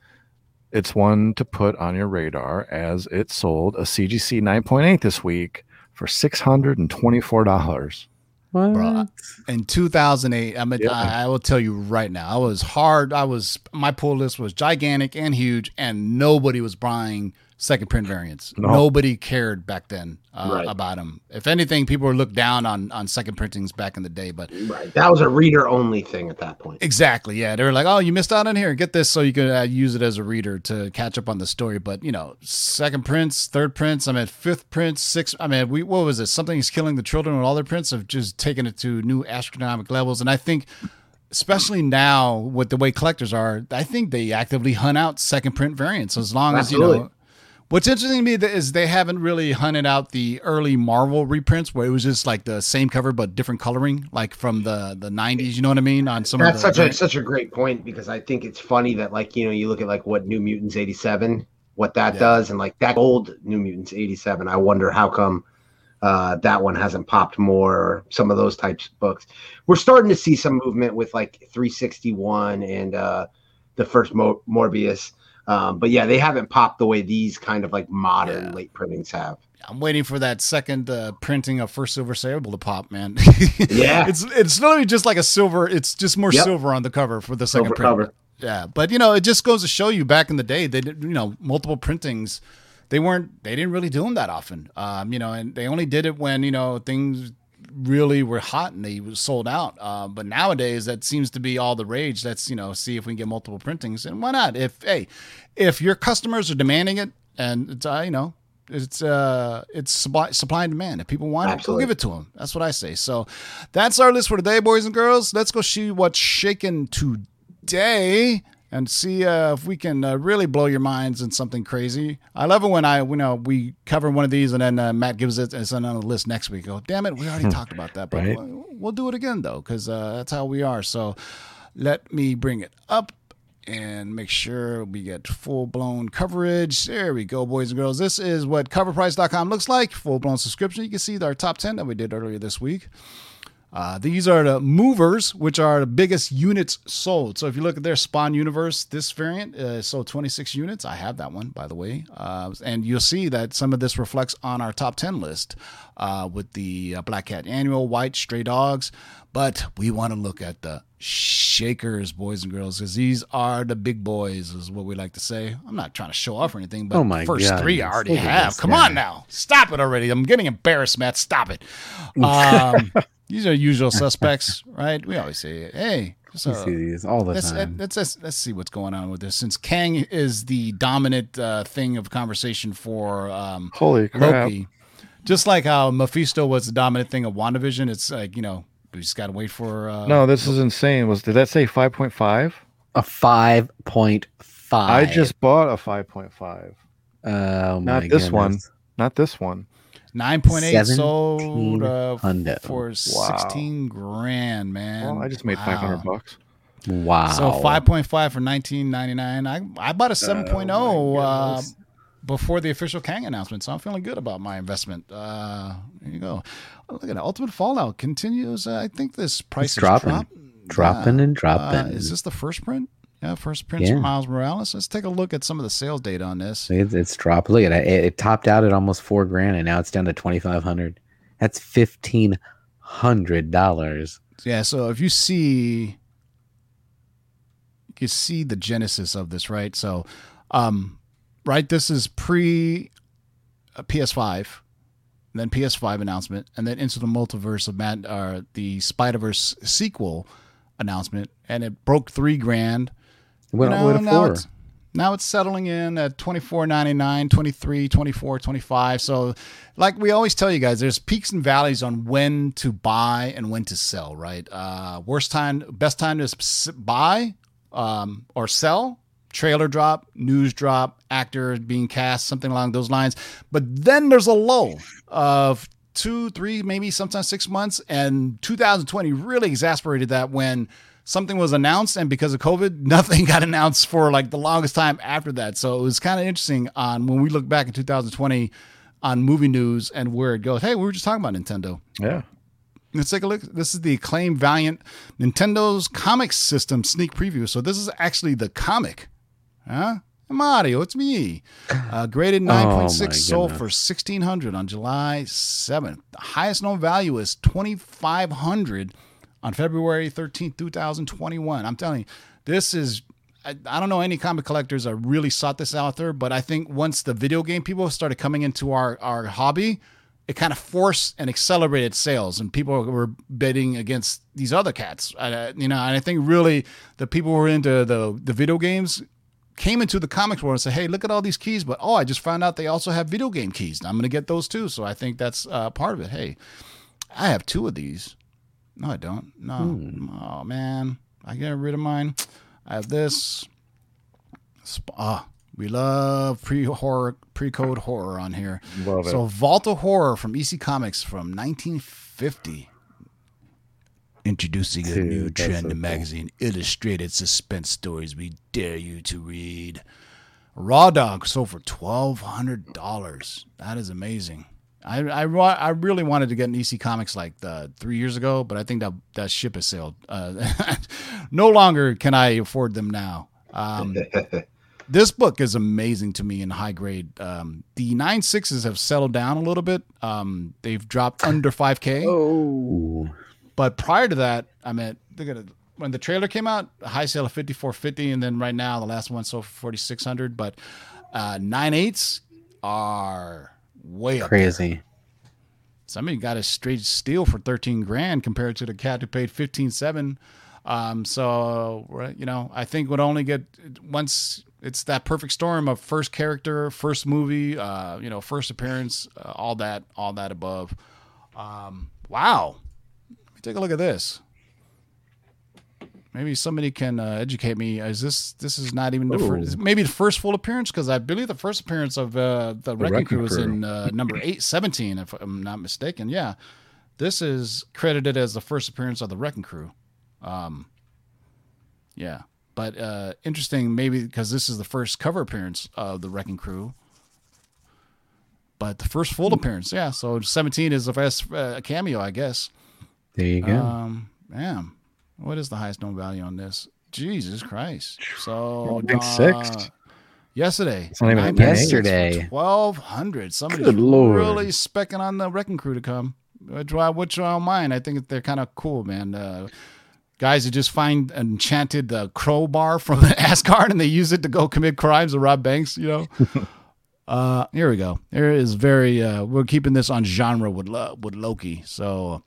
[0.73, 5.65] It's one to put on your radar as it sold a CGC 9.8 this week
[5.93, 8.07] for $624.
[8.55, 8.73] What?
[8.73, 9.09] Bro,
[9.49, 10.93] in 2008 i mean Yeah.
[10.93, 14.39] I, I will tell you right now i was hard i was my pull list
[14.39, 18.69] was gigantic and huge and nobody was buying second print variants No.
[18.69, 20.67] nobody cared back then uh, Right.
[20.69, 24.09] about them if anything people were looked down on on second printings back in the
[24.09, 24.93] day but Right.
[24.95, 26.83] That was a reader only thing at that point.
[26.83, 27.37] Exactly.
[27.41, 28.75] Yeah, they were like, "Oh, you missed out on here.
[28.75, 31.39] Get this, so you can uh, use it as a reader to catch up on
[31.39, 34.09] the story." But you know, second prints, third prints.
[34.09, 35.35] I mean, fifth prints, sixth.
[35.39, 36.27] I mean, we what was it?
[36.27, 37.37] Something's killing the children.
[37.37, 40.21] With all their prints have just taken it to new astronomical levels.
[40.21, 40.67] And I think,
[41.31, 45.77] especially now with the way collectors are, I think they actively hunt out second print
[45.77, 47.11] variants as long as you know.
[47.75, 51.85] What's interesting to me is they haven't really hunted out the early Marvel reprints where
[51.85, 55.57] it was just like the same cover but different coloring, like from the the '90s.
[55.57, 56.07] You know what I mean?
[56.07, 58.61] On some That's of the such a such a great point because I think it's
[58.61, 61.95] funny that like you know you look at like what New Mutants eighty seven what
[61.95, 62.21] that Yeah.
[62.21, 64.47] does and like that old New Mutants eighty seven.
[64.47, 65.43] I wonder how come
[66.01, 69.27] uh, that one hasn't popped more or some of those types of books.
[69.67, 73.27] We're starting to see some movement with like three sixty one and uh,
[73.75, 75.11] the first Mo- Morbius.
[75.47, 78.53] Um, but yeah, they haven't popped the way these kind of like modern Yeah.
[78.53, 79.37] late printings have.
[79.69, 83.17] I'm waiting for that second uh, printing of First Silver Sable to pop, man.
[83.71, 84.07] Yeah.
[84.09, 85.69] it's it's literally just like a silver.
[85.69, 86.45] It's just more Yep.
[86.45, 87.89] silver on the cover for the second Silver print.
[87.89, 88.15] cover.
[88.39, 90.81] Yeah, but you know, it just goes to show you back in the day, they
[90.81, 92.41] did, you know, multiple printings.
[92.91, 93.43] They weren't.
[93.43, 94.69] They didn't really do them that often.
[94.77, 97.33] Um, you know, and they only did it when you know things
[97.77, 99.77] really were hot and they sold out.
[99.81, 102.25] Uh, but nowadays, that seems to be all the rage.
[102.25, 104.57] Let's you know see if we can get multiple printings, and why not?
[104.57, 105.09] If hey,
[105.57, 108.35] if your customers are demanding it, and it's uh, you know
[108.71, 111.01] it's uh it's supply, supply and demand.
[111.01, 111.85] If people want Absolutely.
[111.85, 112.31] it, go give it to them.
[112.35, 112.95] That's what I say.
[112.95, 113.27] So
[113.73, 115.35] that's our list for today, boys and girls.
[115.35, 118.43] Let's go see what's shaking today
[118.75, 122.19] and see uh, if we can uh, really blow your minds in something crazy.
[122.35, 124.93] I love it when I you know we cover one of these and then uh,
[124.93, 126.67] Matt gives it it's on the list next week.
[126.67, 128.37] Go, damn it, we already talked about that, but Right.
[128.37, 130.83] we'll, we'll do it again though because uh, that's how we are.
[130.83, 131.15] So
[131.77, 133.13] let me bring it up
[133.67, 136.85] and make sure we get full blown coverage.
[136.85, 137.99] There we go, boys and girls.
[137.99, 139.93] This is what coverprice.com looks like.
[139.93, 140.83] Full blown subscription.
[140.85, 142.89] You can see our top 10 that we did earlier this week.
[143.75, 147.37] Uh, these are the movers, which are the biggest units sold.
[147.37, 150.85] So if you look at their Spawn Universe, this variant uh, sold 26 units.
[150.85, 152.05] I have that one, by the way.
[152.17, 155.57] Uh, and you'll see that some of this reflects on our top 10 list
[155.97, 158.93] uh, with the uh, Black Cat Annual, White, Stray Dogs.
[159.33, 163.77] But we want to look at the shakers, boys and girls, because these are the
[163.77, 165.55] big boys, is what we like to say.
[165.69, 168.15] I'm not trying to show off or anything, but Oh my first three I already
[168.15, 168.53] have.
[168.53, 169.27] this Come on now.
[169.29, 170.09] Stop it already.
[170.09, 171.19] I'm getting embarrassed, Matt.
[171.19, 171.63] Stop it.
[172.23, 172.91] Um,
[173.29, 175.05] these are usual suspects, right?
[175.05, 177.77] We always say, hey, just, We uh, see these all the let's, time.
[177.77, 179.37] let's, let's, let's see what's going on with this.
[179.37, 184.47] Since Kang is the dominant uh, thing of conversation for um, Holy crap!
[184.49, 184.69] Loki,
[185.23, 188.65] just like how Mephisto was the dominant thing of WandaVision, it's like, you know,
[188.95, 189.89] we just got to wait for.
[189.91, 191.09] Uh, No, this is insane.
[191.09, 192.55] Was did that say five point five?
[192.95, 195.09] a five point five.
[195.09, 196.75] I just bought a five point five.
[197.25, 198.59] oh my Not my this one.
[198.97, 199.67] Not this one.
[200.15, 202.61] 9.8 sold uh, hundo.
[202.63, 205.17] for 16 grand, man.
[205.17, 205.65] Well, I just made Wow.
[205.65, 206.37] five hundred bucks.
[206.87, 207.29] Wow.
[207.33, 209.49] So 5.5 for 19.99.
[209.49, 211.63] I I bought a 7.0 Oh, my uh,
[212.27, 215.05] before the official Kang announcement, so I'm feeling good about my investment.
[215.11, 216.43] Uh, there you go.
[216.89, 217.19] Oh, look at that.
[217.19, 218.67] Ultimate Fallout continues.
[218.67, 220.11] Uh, I think this price It's is dropping.
[220.11, 220.27] drop-
[220.67, 221.93] Dropping and Uh, dropping.
[221.93, 222.89] is this the first print?
[223.23, 223.95] Yeah, first print Yeah.
[223.95, 224.73] for Miles Morales.
[224.75, 226.71] Let's take a look at some of the sales data on this.
[226.71, 227.49] It's, it's dropped.
[227.51, 227.87] Look at it.
[227.87, 228.05] it.
[228.05, 231.01] It topped out at almost four grand, and now it's down to twenty five hundred.
[231.39, 232.39] That's fifteen
[232.79, 234.21] hundred dollars.
[234.45, 235.97] Yeah, so if you see
[237.89, 239.75] you can see the genesis of this, right?
[239.77, 240.05] So
[240.51, 240.99] um
[241.47, 242.91] right this is pre
[243.77, 244.47] uh, PS5,
[245.41, 250.27] then PS5 announcement, and then into the multiverse of Matt uh the Spider-Verse sequel
[250.79, 252.91] announcement and it broke 3 grand.
[253.53, 254.33] It went all the way to now four.
[254.33, 254.47] it's
[254.95, 259.35] now it's settling in at 24.99 23 24 25 so
[259.77, 263.51] like we always tell you guys there's peaks and valleys on when to buy and
[263.51, 267.35] when to sell right uh worst time best time to buy
[267.73, 269.01] um or sell
[269.35, 273.15] trailer drop news drop actor being cast something along those lines
[273.53, 274.79] but then there's a lull
[275.09, 280.69] of two three maybe sometimes six months and 2020 really exasperated that when
[281.05, 284.99] something was announced and because of covid nothing got announced for like the longest time
[285.03, 288.51] after that so it was kind of interesting on when we look back in 2020
[289.03, 292.23] on movie news and where it goes hey we were just talking about nintendo Yeah.
[292.97, 293.41] Let's take a look.
[293.43, 294.81] This is the acclaimed Valiant
[295.19, 297.49] Nintendo's comic system sneak preview.
[297.49, 299.09] So this is actually the comic.
[299.69, 299.97] Huh?
[300.29, 301.43] Mario, it's me.
[301.71, 306.01] Uh, graded Oh, 9.6 my sold for 1600 on July 7th.
[306.13, 308.95] The highest known value is 2500
[309.43, 311.67] on February 13th, 2021.
[311.67, 312.07] I'm telling you,
[312.47, 313.03] this is
[313.45, 316.41] I, I don't know any comic collectors that really sought this out there, but I
[316.41, 319.81] think once the video game people started coming into our, our hobby,
[320.27, 325.15] it kind of forced and accelerated sales, and people were bidding against these other cats.
[325.19, 326.65] Uh, you know, and I think really
[326.97, 329.03] the people who were into the the video games
[329.57, 331.95] came into the comics world and said, "Hey, look at all these keys!" But oh,
[331.95, 333.81] I just found out they also have video game keys.
[333.85, 334.69] I'm going to get those too.
[334.69, 336.09] So I think that's uh, part of it.
[336.11, 336.37] Hey,
[337.15, 338.17] I have two of these.
[338.77, 339.33] No, I don't.
[339.39, 339.81] No.
[340.21, 342.15] Oh man, I get rid of mine.
[342.67, 343.45] I have this.
[344.97, 345.27] Ah,
[345.57, 348.61] we love pre horror, pre code horror on here.
[348.85, 349.11] Love it.
[349.11, 352.69] So Vault of Horror from EC Comics from 1950.
[354.25, 355.77] Introducing a Dude, new trend so cool.
[355.77, 359.83] magazine, illustrated suspense stories we dare you to read.
[360.55, 363.45] Raw Dog sold for twelve hundred dollars.
[363.59, 364.47] That is amazing.
[364.85, 368.45] I, I I really wanted to get an EC Comics like the, three years ago,
[368.45, 369.95] but I think that that ship has sailed.
[370.09, 370.53] Uh,
[371.31, 373.29] no longer can I afford them now.
[373.53, 373.97] Um,
[374.89, 377.19] this book is amazing to me in high grade.
[377.19, 379.83] Um, the nine sixes have settled down a little bit.
[380.03, 382.05] Um, they've dropped under five k.
[382.07, 383.09] Oh,
[383.57, 385.49] But prior to that, I mean, look at it.
[385.77, 388.55] When the trailer came out, a high sale of fifty four fifty, and then right
[388.55, 390.37] now the last one sold for forty six hundred.
[390.37, 390.57] But
[391.13, 392.21] uh, nine eights
[392.63, 393.53] are
[393.83, 394.31] way up.
[394.31, 394.39] there.
[394.41, 394.83] crazy.
[395.87, 399.71] Somebody got a straight steal for thirteen grand compared to the cat who paid fifteen
[399.71, 400.19] seven.
[400.65, 401.87] Um, so
[402.17, 403.43] you know, I think would only get
[403.83, 409.07] once it's that perfect storm of first character, first movie, uh, you know, first appearance,
[409.17, 410.75] uh, all that, all that above.
[411.37, 412.57] Um, wow,
[413.45, 414.21] take a look at this.
[416.13, 417.81] Maybe somebody can uh, educate me.
[417.81, 419.59] Is this this is not even the first?
[419.59, 422.95] Maybe the first full appearance because I believe the first appearance of uh, the, Wrecking,
[422.95, 426.09] Wrecking Crew was in uh, number eight seventeen, if I'm not mistaken.
[426.09, 426.35] Yeah,
[426.99, 429.73] this is credited as the first appearance of the Wrecking Crew.
[430.23, 430.67] Um,
[431.97, 432.23] yeah,
[432.55, 436.75] but uh, interesting, maybe because this is the first cover appearance of the Wrecking Crew.
[438.61, 439.91] But the first full appearance, yeah.
[439.91, 442.51] So 17 is the first uh, cameo, I guess.
[443.15, 443.57] There you go.
[443.57, 444.73] Um, man,
[445.17, 446.69] what is the highest known value on this?
[446.91, 448.01] Jesus Christ!
[448.19, 449.51] So Nine six.
[449.51, 449.69] uh,
[450.35, 452.27] yesterday, It's not even nine nine six, Yesterday.
[452.29, 453.33] twelve hundred.
[453.35, 454.17] Somebody's Good Lord.
[454.17, 456.15] really specking on the Wrecking Crew to come.
[456.47, 457.73] Which I which I don't mind.
[457.75, 459.15] I think they're kind of cool, man.
[459.15, 459.49] Uh,
[460.19, 464.29] guys who just find an enchanted uh, crowbar from Asgard and they use it to
[464.29, 465.77] go commit crimes or rob banks.
[465.79, 466.07] You know.
[467.09, 467.99] uh, here we go.
[468.11, 469.03] There is very.
[469.03, 471.63] Uh, we're keeping this on genre with with Loki.
[471.67, 472.23] So,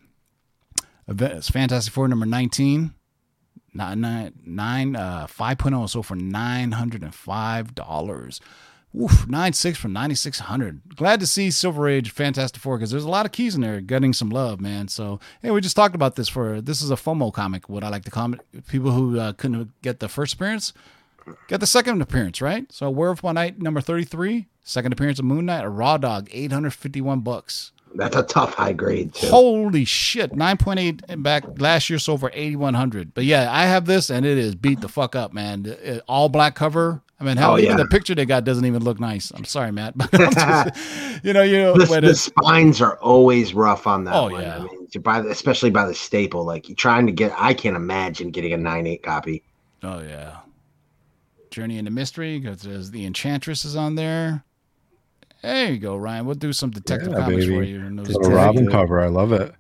[1.07, 2.93] it's Fantastic Four number nineteen.
[3.73, 8.39] Nine, nine, nine, uh, 5.0 so for $905.
[8.99, 13.09] Oof, nine six for 9600 Glad to see Silver Age Fantastic Four because there's a
[13.09, 14.87] lot of keys in there getting some love, man.
[14.87, 17.89] So, hey, we just talked about this for this is a FOMO comic, what I
[17.89, 18.39] like to call it.
[18.67, 20.73] People who uh, couldn't get the first appearance
[21.47, 22.65] get the second appearance, right?
[22.71, 27.19] So, Werewolf by Night number 33, second appearance of Moon Knight, a Raw Dog, 851
[27.19, 27.71] bucks.
[27.95, 29.27] That's a tough high grade too.
[29.27, 33.13] Holy shit, 9.8 back last year sold for 8100.
[33.13, 35.65] But yeah, I have this and it is beat the fuck up, man.
[35.65, 37.01] It- all black cover.
[37.19, 39.31] I mean, hell, Oh, even the picture they got doesn't even look nice.
[39.31, 43.55] I'm sorry, Matt, but just- you know, you know, the, when the spines are always
[43.55, 44.41] rough on that Oh, one.
[44.43, 44.57] yeah.
[44.57, 46.43] I mean, buy the, especially by the staple.
[46.43, 49.41] Like you're trying to get, I can't imagine getting a nine eight copy.
[49.83, 50.37] oh yeah,
[51.49, 54.43] Journey into Mystery because there's the Enchantress is on there.
[55.41, 56.25] There you go, Ryan.
[56.25, 57.55] We'll do some detective Yeah, comics baby.
[57.55, 57.79] for you.
[57.85, 58.33] and those The Detective.
[58.35, 59.53] Robin cover, I love it.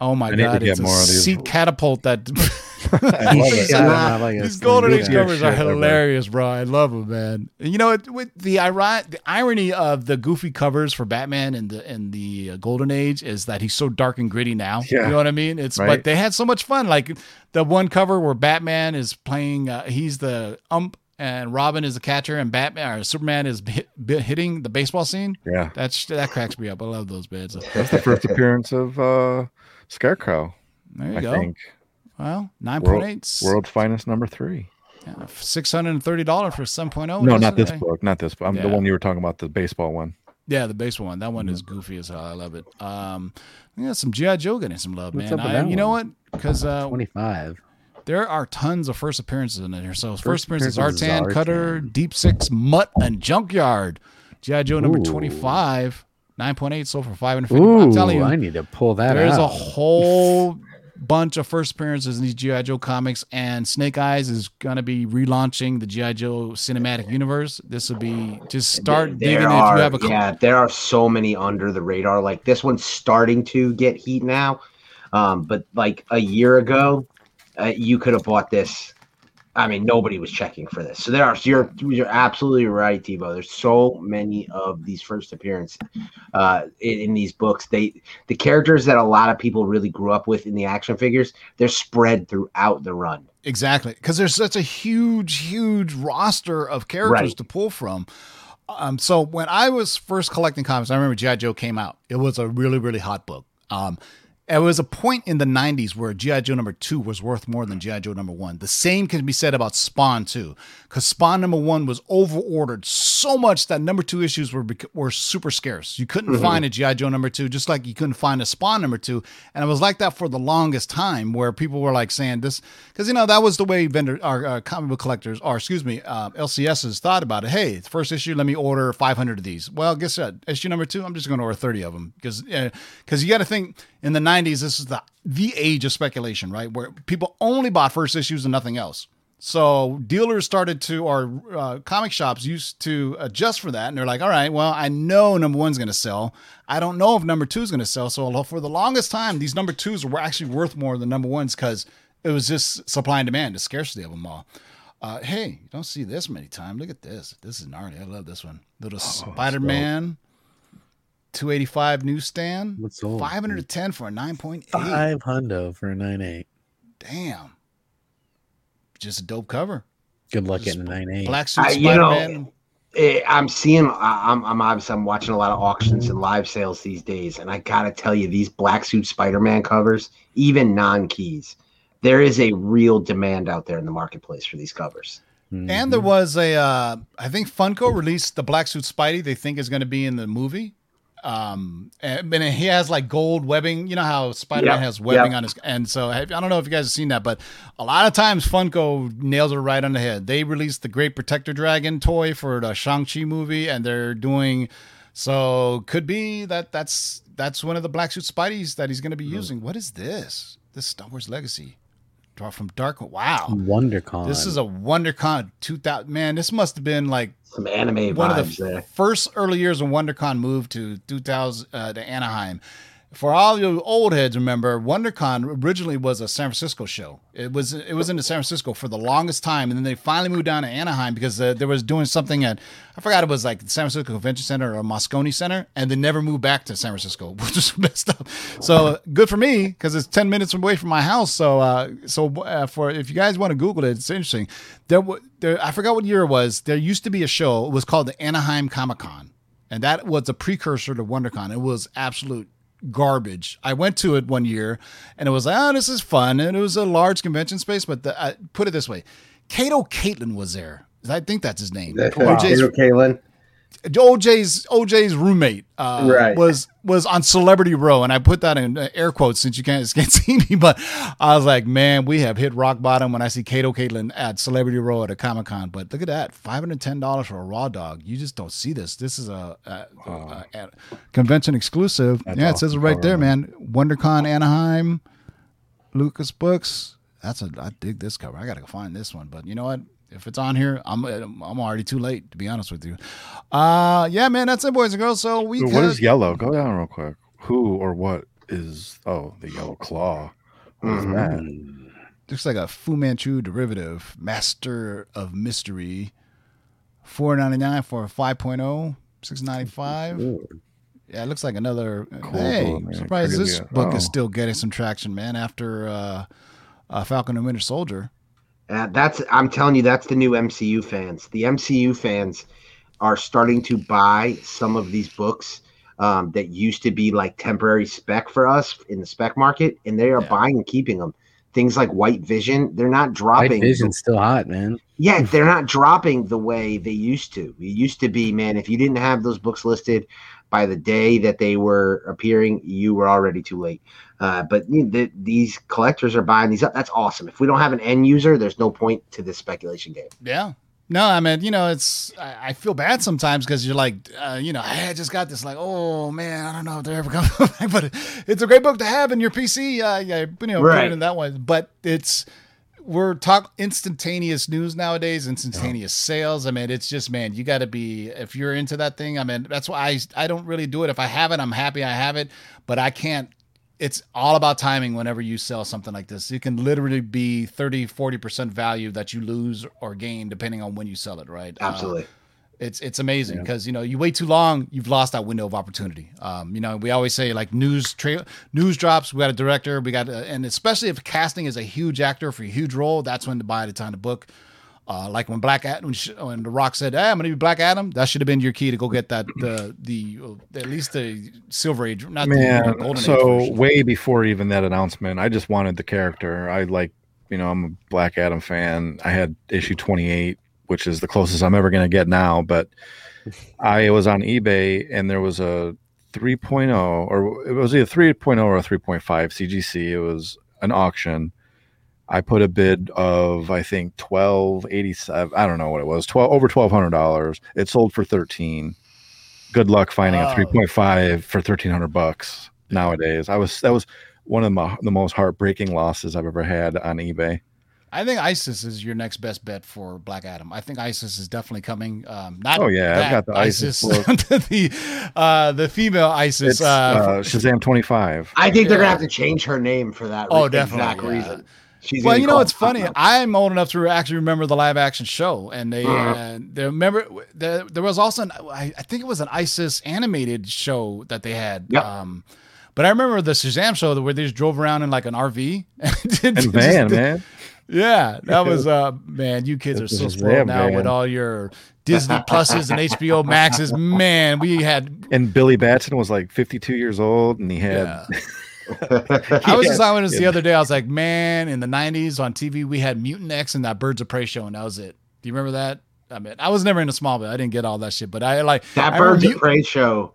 [0.00, 1.22] Oh my I god, get it's a more of these.
[1.22, 2.28] seat catapult that
[2.92, 3.70] I love it.
[3.70, 3.86] Yeah.
[3.88, 4.58] I like These.
[4.58, 6.46] Golden Age covers are hilarious, bro.
[6.46, 7.50] I love them, man.
[7.60, 11.54] And you know, it, with the, iri- the irony of the goofy covers for Batman
[11.54, 14.82] and the in the uh, Golden Age is that he's so dark and gritty now.
[14.90, 15.02] Yeah.
[15.04, 15.58] You know what I mean?
[15.58, 16.88] It's but they had so much fun.
[16.88, 17.16] Like
[17.52, 20.96] the one cover where Batman is playing, uh, he's the ump.
[21.18, 25.38] And Robin is the catcher, and Batman or Superman is hit, hitting the baseball scene.
[25.46, 25.70] Yeah.
[25.74, 26.82] That's that cracks me up.
[26.82, 27.54] I love those bits.
[27.72, 29.46] That's the first appearance of uh,
[29.88, 30.54] Scarecrow,
[30.94, 31.32] There you I go.
[31.32, 31.56] think.
[32.18, 34.68] Well, nine World, point eight, world's finest number three.
[35.28, 37.22] six hundred and thirty dollars for seven oh.
[37.22, 38.02] no, not this book.
[38.02, 38.48] Not this book.
[38.48, 40.14] I'm the one you were talking about, the baseball one.
[40.48, 41.18] Yeah, the baseball one.
[41.18, 42.20] That one is goofy as hell.
[42.20, 42.64] I love it.
[42.80, 43.32] Um,
[43.76, 45.40] yeah, some GI Joe getting some love, What's man.
[45.40, 46.06] up with I, that you know what?
[46.32, 47.60] Because uh, 25.
[48.06, 49.92] There are tons of first appearances in here.
[49.92, 54.00] So first, First appearance is appearance Zartan, Cutter, Deep Six, Mutt, and Junkyard.
[54.40, 55.04] GI Joe number Ooh.
[55.04, 56.04] twenty five,
[56.38, 57.64] nine point eight, sold for five hundred fifty.
[57.64, 59.44] I'm telling you, I need to pull that there's out.
[59.44, 60.56] a whole
[60.96, 65.04] bunch of first appearances in these GI Joe comics, and Snake Eyes is gonna be
[65.04, 67.60] relaunching the GI Joe cinematic universe.
[67.64, 70.56] This will be just start There digging in are, if you have a yeah, there
[70.56, 72.22] are so many under the radar.
[72.22, 74.60] Like this one's starting to get heat now,
[75.12, 77.04] um, but like a year ago,
[77.58, 78.92] uh, you could have bought this.
[79.54, 81.02] I mean, nobody was checking for this.
[81.02, 81.34] So there are.
[81.42, 83.32] You're you're absolutely right, Tebow.
[83.32, 85.78] There's so many of these first appearances
[86.34, 87.66] uh, in, in these books.
[87.66, 90.98] They the characters that a lot of people really grew up with in the action
[90.98, 91.32] figures.
[91.56, 93.26] They're spread throughout the run.
[93.44, 97.36] Exactly, because there's such a huge, huge roster of characters Right.
[97.38, 98.06] to pull from.
[98.68, 101.96] Um, so when I was first collecting comics, I remember GI Joe came out.
[102.10, 103.44] It was a really, really hot book.
[103.70, 103.98] Um,
[104.48, 107.66] it was a point in the '90s where GI Joe number two was worth more
[107.66, 108.58] than GI Joe number one.
[108.58, 113.36] The same can be said about Spawn two, because Spawn number one was overordered so
[113.36, 115.98] much that number two issues were were super scarce.
[115.98, 116.42] You couldn't mm-hmm.
[116.42, 119.22] find a GI Joe number two, just like you couldn't find a Spawn number two,
[119.54, 122.60] and it was like that for the longest time, where people were like saying this,
[122.88, 125.84] because you know that was the way vendor, our, our comic book collectors, or excuse
[125.84, 127.50] me, um, LCSs thought about it.
[127.50, 129.70] Hey, first issue, let me order 500 of these.
[129.70, 130.36] Well, guess what?
[130.46, 133.28] Issue number two, I'm just going to order 30 of them because because uh, you
[133.28, 136.70] got to think in the 90s, this is the the age of speculation, right?
[136.70, 139.08] Where people only bought first issues and nothing else.
[139.38, 144.06] So dealers started to, or uh, comic shops used to adjust for that, and they're
[144.06, 146.34] like, "All right, well, I know number one's going to sell.
[146.68, 148.08] I don't know if number two's going to sell.
[148.08, 151.54] So for the longest time, these number twos were actually worth more than number ones
[151.54, 151.84] because
[152.24, 154.46] it was just supply and demand, the scarcity of them all.
[155.02, 156.80] Uh, hey, you don't see this many times.
[156.80, 157.36] Look at this.
[157.42, 157.98] This is gnarly.
[157.98, 158.60] I love this one.
[158.80, 160.16] Little Spider Man,
[161.36, 163.20] two eighty five newsstand, What's old?
[163.20, 164.70] five hundred ten for a nine point eight.
[164.72, 166.46] Five hundo for a nine eight.
[166.98, 167.52] Damn.
[168.98, 169.84] just a dope cover.
[170.32, 171.26] Good luck getting a nine eight.
[171.26, 172.52] Black suit I- you Spider know, Man.
[173.28, 173.86] I'm seeing.
[173.88, 174.44] I- I'm.
[174.44, 174.94] I'm obviously.
[174.94, 178.14] I'm watching a lot of auctions and live sales these days, and I gotta tell
[178.14, 181.56] you, these black suit Spider-Man covers, even non-keys,
[182.00, 185.20] there is a real demand out there in the marketplace for these covers.
[185.52, 185.70] Mm-hmm.
[185.70, 189.22] And there was a, uh, I think Funko released the black suit Spidey.
[189.22, 190.74] They think is going to be in the movie.
[191.26, 193.88] Um, and, and he has like gold webbing.
[193.88, 195.38] You know how Spider Man Yep, has webbing yep.
[195.38, 195.54] on his.
[195.64, 197.40] And so I don't know if you guys have seen that, but
[197.80, 200.28] a lot of times Funko nails it right on the head.
[200.28, 204.68] They released the Great Protector Dragon toy for the Shang Chi movie, and they're doing.
[205.14, 209.10] So could be that that's that's one of the black suit Spideys that he's going
[209.10, 209.60] to be using.
[209.60, 210.58] What is this?
[210.74, 211.76] This Star Wars Legacy.
[212.36, 213.00] Draw from Dark.
[213.00, 213.46] Wow.
[213.48, 214.28] WonderCon.
[214.28, 216.08] This is a WonderCon 2000.
[216.10, 218.82] Man, this must have been like Some anime one of the there.
[218.82, 222.60] first early years when WonderCon moved to 2000 uh, to Anaheim.
[223.16, 227.20] For all you old heads, remember WonderCon originally was a San Francisco show.
[227.32, 230.28] It was it was in San Francisco for the longest time, and then they finally
[230.28, 232.60] moved down to Anaheim because uh, there was doing something at
[232.94, 235.96] I forgot it was like the San Francisco Convention Center or Moscone Center, and they
[235.96, 238.28] never moved back to San Francisco, which is messed up.
[238.60, 241.32] So good for me because it's ten minutes away from my house.
[241.32, 244.46] So uh, so uh, for if you guys want to Google it, it's interesting.
[244.88, 245.00] There,
[245.40, 246.60] there I forgot what year it was.
[246.60, 247.64] There used to be a show.
[247.64, 249.32] It was called the Anaheim Comic Con,
[249.70, 251.50] and that was a precursor to WonderCon.
[251.50, 252.50] It was absolute
[252.90, 253.58] garbage.
[253.62, 254.78] I went to it one year,
[255.18, 257.84] and it was like, oh, this is fun, and it was a large convention space.
[257.84, 259.04] But the, uh, put it this way,
[259.48, 260.86] Kato Kaelin was there.
[261.08, 261.96] I think that's his name.
[261.96, 263.20] OJ's Kaelin.
[263.84, 266.36] OJ's OJ's roommate uh, Right.
[266.36, 269.62] was was on Celebrity Row, and I put that in uh, air quotes since you
[269.62, 270.56] can't can't see me.
[270.56, 270.80] But
[271.20, 274.40] I was like, man, we have hit rock bottom when I see Kato Kaelin at
[274.40, 275.68] Celebrity Row at a Comic Con.
[275.68, 278.02] But look at that, five hundred ten dollars for a raw dog.
[278.04, 278.96] You just don't see this.
[278.96, 280.70] This is a, a, a- a
[281.12, 282.22] convention exclusive.
[282.24, 283.42] That's yeah, it says it right there, man.
[283.42, 283.70] man.
[283.72, 285.00] WonderCon Anaheim,
[285.94, 286.96] Lucas Books.
[287.22, 288.36] That's a I dig this cover.
[288.36, 289.28] I gotta go find this one.
[289.28, 289.80] But you know what?
[290.10, 292.96] If it's on here, I'm I'm already too late to be honest with you.
[293.52, 295.20] Uh yeah, man, that's it, boys and girls.
[295.20, 296.36] So we What could- is yellow?
[296.36, 297.16] Go down real quick.
[297.40, 298.98] Who or what is?
[299.06, 300.32] Oh, the yellow claw.
[300.80, 301.14] What is Mhm.
[301.14, 301.92] that?
[302.28, 306.12] looks like a Fu Manchu derivative, Master of Mystery,
[307.04, 310.20] four ninety nine for a 5.0, 695.
[311.08, 312.06] Yeah, it looks like another.
[312.20, 313.96] Cool, hey, cool, surprised this book Oh.
[313.96, 315.36] is still getting some traction, man.
[315.36, 316.24] After uh,
[316.90, 318.10] uh, Falcon and Winter Soldier.
[318.68, 321.28] Uh, that's I'm telling you, that's the new MCU fans.
[321.28, 322.46] The MCU fans
[323.00, 325.60] are starting to buy some of these books
[325.98, 329.98] um, that used to be like temporary spec for us in the spec market, and
[329.98, 330.28] they are Yeah.
[330.28, 331.14] buying and keeping them.
[331.54, 333.60] Things like White Vision, they're not White dropping.
[333.62, 334.78] Vision's still hot, man.
[334.98, 337.54] Yeah, they're not dropping the way they used to.
[337.58, 340.06] It used to be, man, if you didn't have those books listed
[340.50, 343.82] by the day that they were appearing, you were already too late.
[344.20, 346.72] Uh, but the, these collectors are buying these up.
[346.72, 347.28] That's awesome.
[347.28, 350.08] If we don't have an end user, there's no point to this speculation game.
[350.22, 350.52] Yeah.
[350.88, 354.38] No, I mean, you know, it's I, I feel bad sometimes because you're like, uh,
[354.40, 356.98] you know, hey, I just got this, like, oh man, I don't know if they're
[356.98, 357.28] ever coming
[357.58, 357.90] back, but
[358.28, 359.80] it's a great book to have in your PC.
[359.82, 360.84] Uh, yeah, you know, put Right.
[360.84, 361.38] it in that one.
[361.44, 362.24] But it's
[362.86, 366.46] we're talk instantaneous news nowadays, instantaneous sales.
[366.46, 369.18] I mean, it's just man, you got to be if you're into that thing.
[369.18, 370.90] I mean, that's why I I don't really do it.
[370.90, 372.30] If I have it, I'm happy I have it,
[372.66, 373.30] but I can't
[373.78, 376.30] it's all about timing whenever you sell something like this.
[376.30, 380.86] It can literally be 30, 40% value that you lose or gain depending on when
[380.86, 381.56] you sell it, right?
[381.60, 382.06] Uh, Absolutely.
[382.58, 385.54] It's it's amazing because you know you wait too long, you've lost that window of
[385.54, 386.10] opportunity.
[386.20, 389.12] Um, you know, we always say like news tra- news drops.
[389.12, 392.32] We got a director, we got, a, and especially if casting is a huge actor
[392.32, 394.26] for a huge role, that's when to buy the time to book.
[394.88, 397.34] Uh, like when Black Adam, when, sh- when The Rock said, "Hey, I'm gonna be
[397.34, 400.58] Black Adam," that should have been your key to go get that the the uh,
[400.58, 403.56] at least the Silver Age, not the Man, Golden so version.
[403.56, 406.48] way before even that announcement, I just wanted the character.
[406.48, 406.92] I like,
[407.30, 409.00] you know, I'm a Black Adam fan.
[409.04, 410.38] I had issue 28,
[410.68, 412.42] which is the closest I'm ever going to get now.
[412.42, 412.68] But
[413.60, 415.76] I was on eBay and there was a
[416.12, 416.74] 3.0,
[417.10, 419.90] or it was either 3.0 or a 3.5 CGC.
[419.90, 421.32] It was an auction.
[422.08, 425.32] I put a bid of I think 1287.
[425.36, 426.06] I don't know what it was.
[426.06, 427.40] 12 over $1200.
[427.56, 428.74] It sold for 13.
[429.52, 430.28] Good luck finding Oh.
[430.30, 433.28] a 3.5 for 1300 bucks nowadays.
[433.28, 433.86] I was that was
[434.24, 437.40] one of my, the most heartbreaking losses I've ever had on eBay.
[437.92, 440.52] I think ISIS is your next best bet for Black Adam.
[440.52, 442.04] I think ISIS is definitely coming.
[442.08, 444.04] Um, not Oh, yeah, I've got the ISIS book.
[444.06, 446.54] the uh, the female ISIS.
[446.54, 448.32] It's uh, Shazam 25.
[448.36, 450.28] I think they're gonna have to change her name for that.
[450.30, 451.08] Oh, re- definitely, exact yeah.
[451.30, 451.44] reason.
[451.80, 452.80] She's well, you know, called it's funny.
[452.80, 452.94] something else.
[452.96, 456.36] I'm old enough to actually remember the live action show, and they Mhm.
[456.36, 459.80] uh, they remember there, there was also an, I, I think it was an ISIS
[459.82, 461.66] animated show that they had.
[461.70, 461.84] Yep.
[461.84, 462.24] Um,
[462.74, 465.64] but I remember the Shazam show where they just drove around in like an RV
[465.80, 467.22] and, did- And just van, did- man.
[467.68, 471.50] Yeah, that was uh man, you kids are so spoiled them, now with all your
[471.84, 473.72] Disney Pluses and HBO Maxes.
[473.72, 478.06] Man, we had And Billy Batson was like 52 years old, and he had yeah.
[478.90, 480.52] I was just on this the other day.
[480.52, 483.78] I was like, man, in the '90s on TV, we had Mutant X and that
[483.78, 484.96] Birds of Prey show, and that was it.
[485.22, 485.80] Do you remember that?
[486.10, 487.28] I mean, I was never in a small Smallville.
[487.28, 490.14] I didn't get all that shit, but I like That I Birds of Prey show,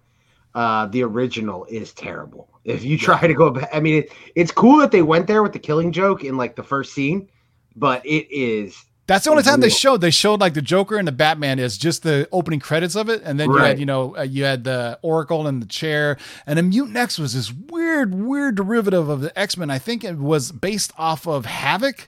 [0.56, 2.50] uh, the original is terrible.
[2.64, 5.44] If you try to go back, I mean, it, it's cool that they went there
[5.44, 7.28] with the killing joke in like the first scene,
[7.76, 10.02] but it is That's the only time they showed.
[10.02, 13.22] They showed like the Joker and the Batman is just the opening credits of it,
[13.26, 16.58] and then you had you know uh, you had the Oracle and the chair, and
[16.58, 19.70] then Mutant X was this weird, weird derivative of the X Men.
[19.70, 22.08] I think it was based off of Havoc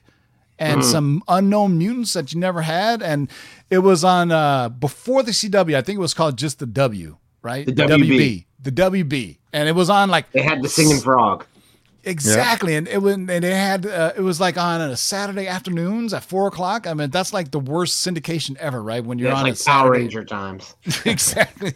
[0.58, 0.90] and Mm-hmm.
[0.90, 3.28] some unknown mutants that you never had, and
[3.70, 5.74] it was on uh before the CW.
[5.76, 7.66] I think it was called just the W, right?
[7.66, 8.44] The WB.
[8.60, 11.44] the WB, and it was on like they had the singing frog.
[12.06, 16.12] Exactly, and it was and it had uh, it was like on a Saturday afternoons
[16.12, 16.86] at four o'clock.
[16.86, 19.04] I mean, that's like the worst syndication ever, right?
[19.04, 20.00] When you're It's on a like Power Saturday.
[20.00, 20.74] Ranger times.
[21.04, 21.72] exactly.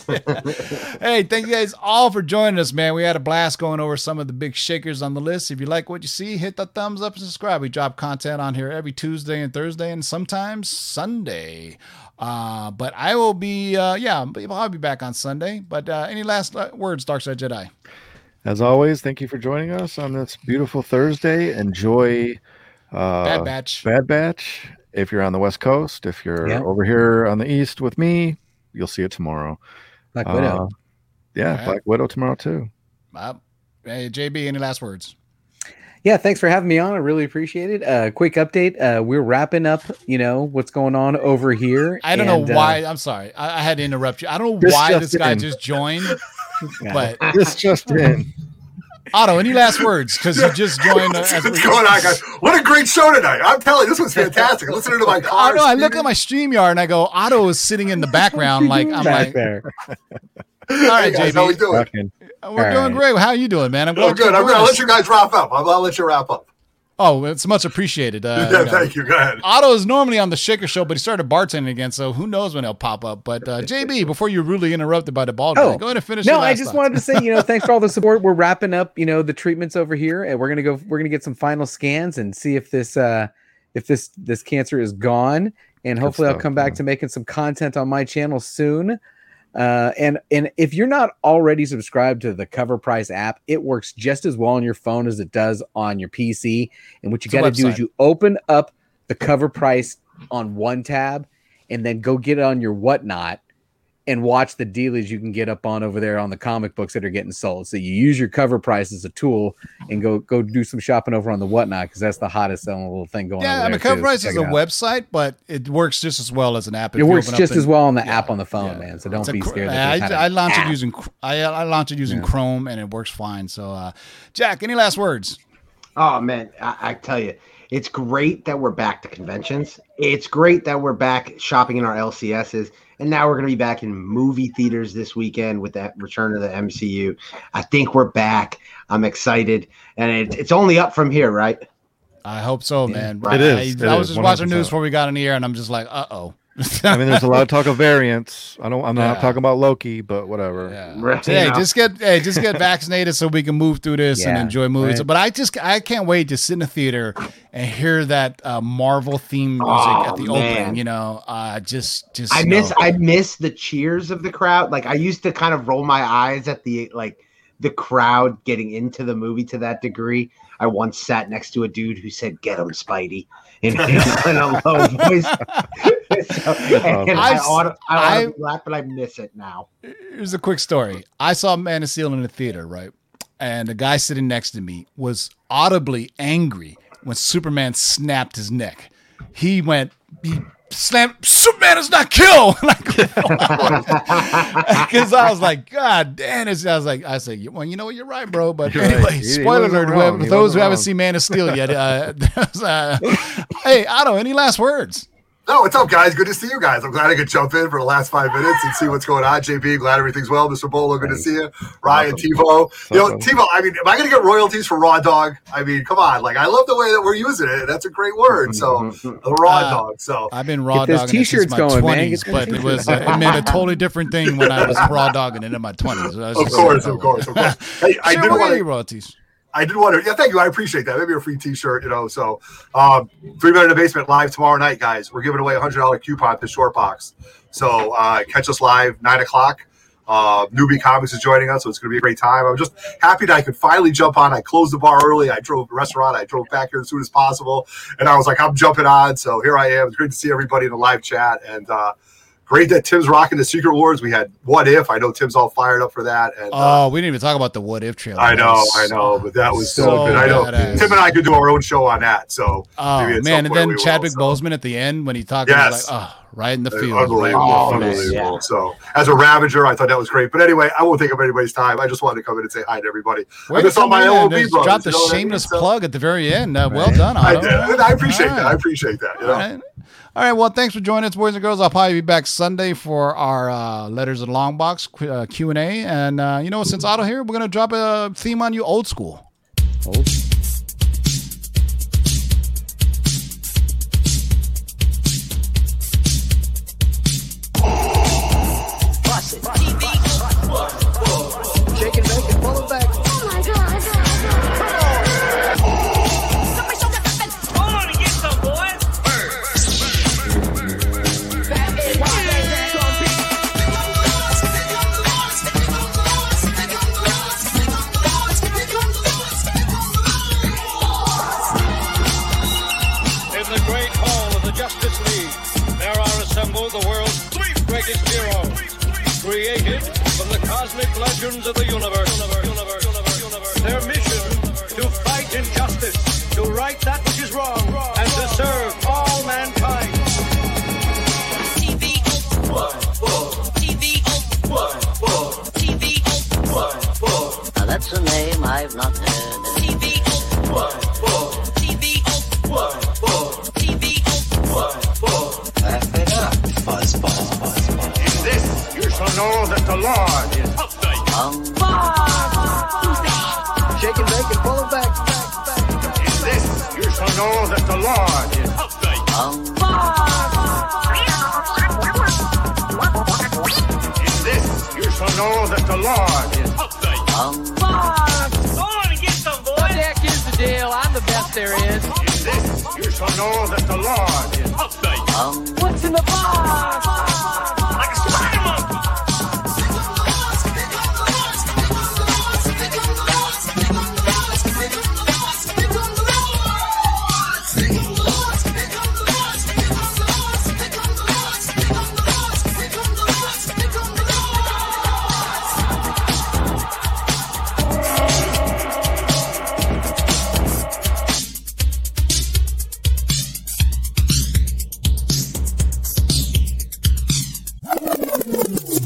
[1.00, 2.94] hey, thank you guys all for joining us, man.
[2.94, 5.50] We had a blast going over some of the big shakers on the list.
[5.50, 7.60] If you like what you see, hit the thumbs up and subscribe.
[7.62, 11.78] We drop content on here every Tuesday and Thursday, and sometimes Sunday.
[12.18, 15.60] Uh, but I will be, uh, yeah, I'll be back on Sunday.
[15.60, 17.70] But uh, any last uh, words, Darkside Jedi?
[18.44, 21.56] As always, thank you for joining us on this beautiful Thursday.
[21.58, 22.38] Enjoy
[22.92, 23.84] uh, Bad Batch.
[23.84, 24.68] Bad Batch.
[24.92, 26.62] If you're on the West Coast, if you're Yeah.
[26.62, 28.38] over here on the East with me,
[28.72, 29.58] you'll see it tomorrow.
[30.14, 30.64] Black Widow.
[30.64, 30.68] Uh,
[31.34, 31.64] yeah, Alright.
[31.66, 32.70] Black Widow tomorrow too.
[33.14, 33.34] Uh,
[33.84, 35.16] hey, JB, any last words?
[36.04, 36.92] Yeah, thanks for having me on.
[36.92, 37.82] I really appreciate it.
[37.82, 39.82] Uh, quick update: uh, we're wrapping up.
[40.06, 42.00] You know what's going on over here.
[42.04, 42.84] I don't and, know uh, why.
[42.84, 43.34] I'm sorry.
[43.34, 44.28] I, I had to interrupt you.
[44.28, 45.38] I don't know why this guy in.
[45.40, 46.06] just joined.
[46.82, 46.92] Yeah.
[46.92, 48.32] But This just in.
[49.14, 50.18] Otto, any last words?
[50.18, 51.16] Because you just joined.
[51.16, 52.20] Uh, as What's going on, guys?
[52.40, 53.40] What a great show tonight!
[53.42, 54.68] I'm telling you, this was fantastic.
[54.68, 55.54] Listening to my I car.
[55.54, 55.64] know.
[55.64, 58.68] I look at my StreamYard and I go, Otto is sitting in the background.
[58.68, 59.62] Like I'm back like, there.
[59.88, 62.12] all right, Hey guys, how we JB, doing?
[62.42, 63.12] We're All doing right.
[63.14, 63.18] great.
[63.18, 63.88] How are you doing, man?
[63.88, 64.34] I'm glad good.
[64.34, 65.50] I'm joined gonna let you guys wrap up.
[65.52, 66.46] I'll, I'll let you wrap up.
[67.00, 68.26] Oh, it's much appreciated.
[68.26, 68.70] Uh, Yeah, you know.
[68.70, 69.04] thank you.
[69.04, 69.40] Go ahead.
[69.44, 72.54] Otto is normally on the Shaker Show, but he started bartending again, so who knows
[72.54, 73.22] when he'll pop up.
[73.24, 76.04] But uh, JB, before you're rudely interrupted by the ball guy, Oh, go ahead and
[76.04, 76.26] finish.
[76.26, 76.76] No, your I just thoughts.
[76.76, 78.22] wanted to say, you know, thanks for all the support.
[78.22, 80.80] We're wrapping up, you know, the treatments over here, and we're gonna go.
[80.86, 83.28] We're gonna get some final scans and see if this, uh
[83.74, 85.52] if this this cancer is gone.
[85.84, 86.76] And hopefully, I'll come back yeah.
[86.78, 88.98] to making some content on my channel soon.
[89.54, 93.92] Uh, and and if you're not already subscribed to the Cover Price app, it works
[93.92, 96.70] just as well on your phone as it does on your PC.
[97.02, 98.72] And what you got to do is you open up
[99.08, 99.96] the Cover Price
[100.30, 101.26] on one tab,
[101.70, 103.40] and then go get it on your whatnot
[104.08, 106.94] and watch the dealers you can get up on over there on the comic books
[106.94, 107.68] that are getting sold.
[107.68, 109.54] So you use your cover price as a tool
[109.90, 112.88] and go go do some shopping over on the whatnot because that's the hottest selling
[112.88, 113.44] little thing going on.
[113.44, 116.66] Yeah, I mean, Cover Price is a website, but it works just as well as
[116.66, 116.96] an app.
[116.96, 118.86] It works just the- as well on the yeah, app on the phone, yeah.
[118.86, 118.98] man.
[118.98, 119.68] So don't It's be cr- scared.
[119.68, 122.24] I, that there's I an launched it using I, I launched it using Yeah.
[122.24, 123.46] Chrome and it works fine.
[123.46, 123.92] So, uh,
[124.32, 125.38] Jack, any last words?
[125.96, 127.34] Oh man, I, I tell you,
[127.70, 129.78] it's great that we're back to conventions.
[129.98, 133.56] It's great that we're back shopping in our LCSs, and now we're going to be
[133.56, 137.16] back in movie theaters this weekend with that return of the MCU.
[137.54, 138.60] I think we're back.
[138.88, 141.58] I'm excited, and it, it's only up from here, right?
[142.24, 143.22] I hope so, man.
[143.24, 143.80] It is.
[143.80, 145.44] I, It I was is, just watching news before we got in the air, and
[145.44, 146.34] I'm just like, uh oh.
[146.84, 148.58] I mean, there's a lot of talk of variants.
[148.60, 148.84] I don't.
[148.84, 149.20] I'm not Yeah.
[149.20, 150.70] talking about Loki, but whatever.
[150.70, 150.94] Yeah.
[150.98, 151.24] Right.
[151.24, 154.68] Hey, just get hey, just get vaccinated so we can move through this and enjoy
[154.68, 154.98] movies.
[154.98, 155.06] right.
[155.06, 157.14] But I just I can't wait to sit in the theater
[157.52, 160.56] and hear that uh, Marvel theme music Oh, at the man.
[160.56, 160.76] opening.
[160.76, 162.76] You know, uh, just just I miss know.
[162.80, 164.72] I miss the cheers of the crowd.
[164.72, 167.24] Like I used to kind of roll my eyes at the like
[167.60, 170.30] the crowd getting into the movie to that degree.
[170.60, 173.26] I once sat next to a dude who said, "Get him, Spidey,"
[173.62, 173.96] in, in
[174.36, 175.26] a low voice.
[176.42, 176.50] so,
[176.84, 179.68] um, and I, I've- ought, I, ought I- to laugh, but I miss it now.
[179.82, 181.04] Here's a quick story.
[181.20, 182.90] I saw Man of Steel in the theater, right?
[183.40, 188.90] And the guy sitting next to me was audibly angry when Superman snapped his neck.
[189.32, 189.92] He went,
[190.24, 190.40] he
[190.70, 192.54] slammed, Superman is not kill.
[192.54, 193.12] Because
[195.12, 196.66] I was like, God damn it.
[196.66, 197.94] I was like, I said, well, you know what?
[197.94, 198.52] You're right, bro.
[198.52, 199.88] But You're anyway, he spoiler alert.
[199.88, 200.20] wrong.
[200.20, 202.12] For those who wasn't haven't seen Man of Steel yet, uh,
[202.62, 202.98] uh,
[203.64, 205.08] hey, Otto, any last words?
[205.48, 206.14] No, what's up, guys?
[206.14, 206.84] Good to see you guys.
[206.84, 209.24] I'm glad I could jump in for the last five minutes and see what's going
[209.24, 209.40] on.
[209.40, 210.46] JP, glad everything's well.
[210.46, 210.70] Mr.
[210.70, 211.50] Bolo, good to see you.
[211.82, 212.90] Ryan, TiVo.
[212.90, 215.36] You know, TiVo, I mean, am I going to get royalties for Raw Dog?
[215.50, 216.20] I mean, come on.
[216.20, 217.64] Like, I love the way that we're using it.
[217.64, 218.54] That's a great word.
[218.54, 220.00] So, the Raw Uh, Dog.
[220.02, 222.62] So, I've been raw Dog dogging it since t-shirts my going, twenties, Get but it
[222.62, 225.62] was uh, it meant a totally different thing when I was raw dogging it in
[225.62, 226.14] my twenties.
[226.14, 227.80] of course, of course, of course.
[227.80, 229.16] Hey, I Sure, did we'll want get to royalties.
[229.54, 230.06] I did want to.
[230.06, 230.38] Yeah, thank you.
[230.38, 230.98] I appreciate that.
[230.98, 232.06] Maybe a free T-shirt, you know.
[232.06, 232.40] So,
[232.74, 235.12] um, three minute in the basement live tomorrow night, guys.
[235.12, 237.14] We're giving away a hundred dollar coupon to Short Box.
[237.50, 239.66] So uh, catch us live nine o'clock.
[240.06, 242.46] Uh, Newbie Comics is joining us, so it's going to be a great time.
[242.46, 244.32] I'm just happy that I could finally jump on.
[244.32, 245.28] I closed the bar early.
[245.30, 246.16] I drove the restaurant.
[246.16, 247.68] I drove back here as soon as possible,
[247.98, 249.18] and I was like, I'm jumping on.
[249.18, 249.88] So here I am.
[249.88, 251.92] It's great to see everybody in the live chat, and uh,
[252.48, 254.00] great that Tim's rocking the Secret Wars.
[254.02, 254.90] We had What If.
[254.90, 256.32] I know Tim's all fired up for that.
[256.38, 258.20] And uh, Oh, we didn't even talk about the what if trailer.
[258.20, 260.16] I know, I know, but that was so, so good.
[260.16, 260.78] I know badass.
[260.78, 262.32] Tim and I could do our own show on that.
[262.32, 264.18] So Oh maybe man, and then we will, Chadwick so.
[264.18, 265.86] Boseman at the end when he talked, Yes.
[265.88, 266.92] he like, oh, right in the Uh, field.
[266.92, 267.80] right in the Unbelievable, field.
[267.80, 268.32] man, unbelievable.
[268.34, 268.38] yeah.
[268.40, 270.30] So, as a Ravager, I thought that was great.
[270.32, 271.78] But anyway, I won't take up anybody's time.
[271.80, 273.24] I just wanted to come in and say hi to everybody.
[273.50, 274.66] Way I to miss all my in and LOB just brothers.
[274.66, 275.20] Drop the you know what I mean?
[275.22, 276.56] shameless plug at the very end.
[276.56, 276.96] Uh, well Right.
[276.96, 277.80] done, I did.
[277.80, 278.42] I appreciate All that.
[278.44, 278.50] right.
[278.52, 279.20] I appreciate that.
[279.20, 279.60] You know?
[280.18, 280.32] All right.
[280.32, 281.60] Well, thanks for joining us, boys and girls.
[281.60, 285.56] I'll probably be back Sunday for our uh, letters and long box uh, Q and
[285.56, 285.84] A.
[285.84, 288.88] And uh, you know, since Otto here, we're gonna drop a theme on you, old
[288.88, 289.32] school.
[289.86, 290.08] Old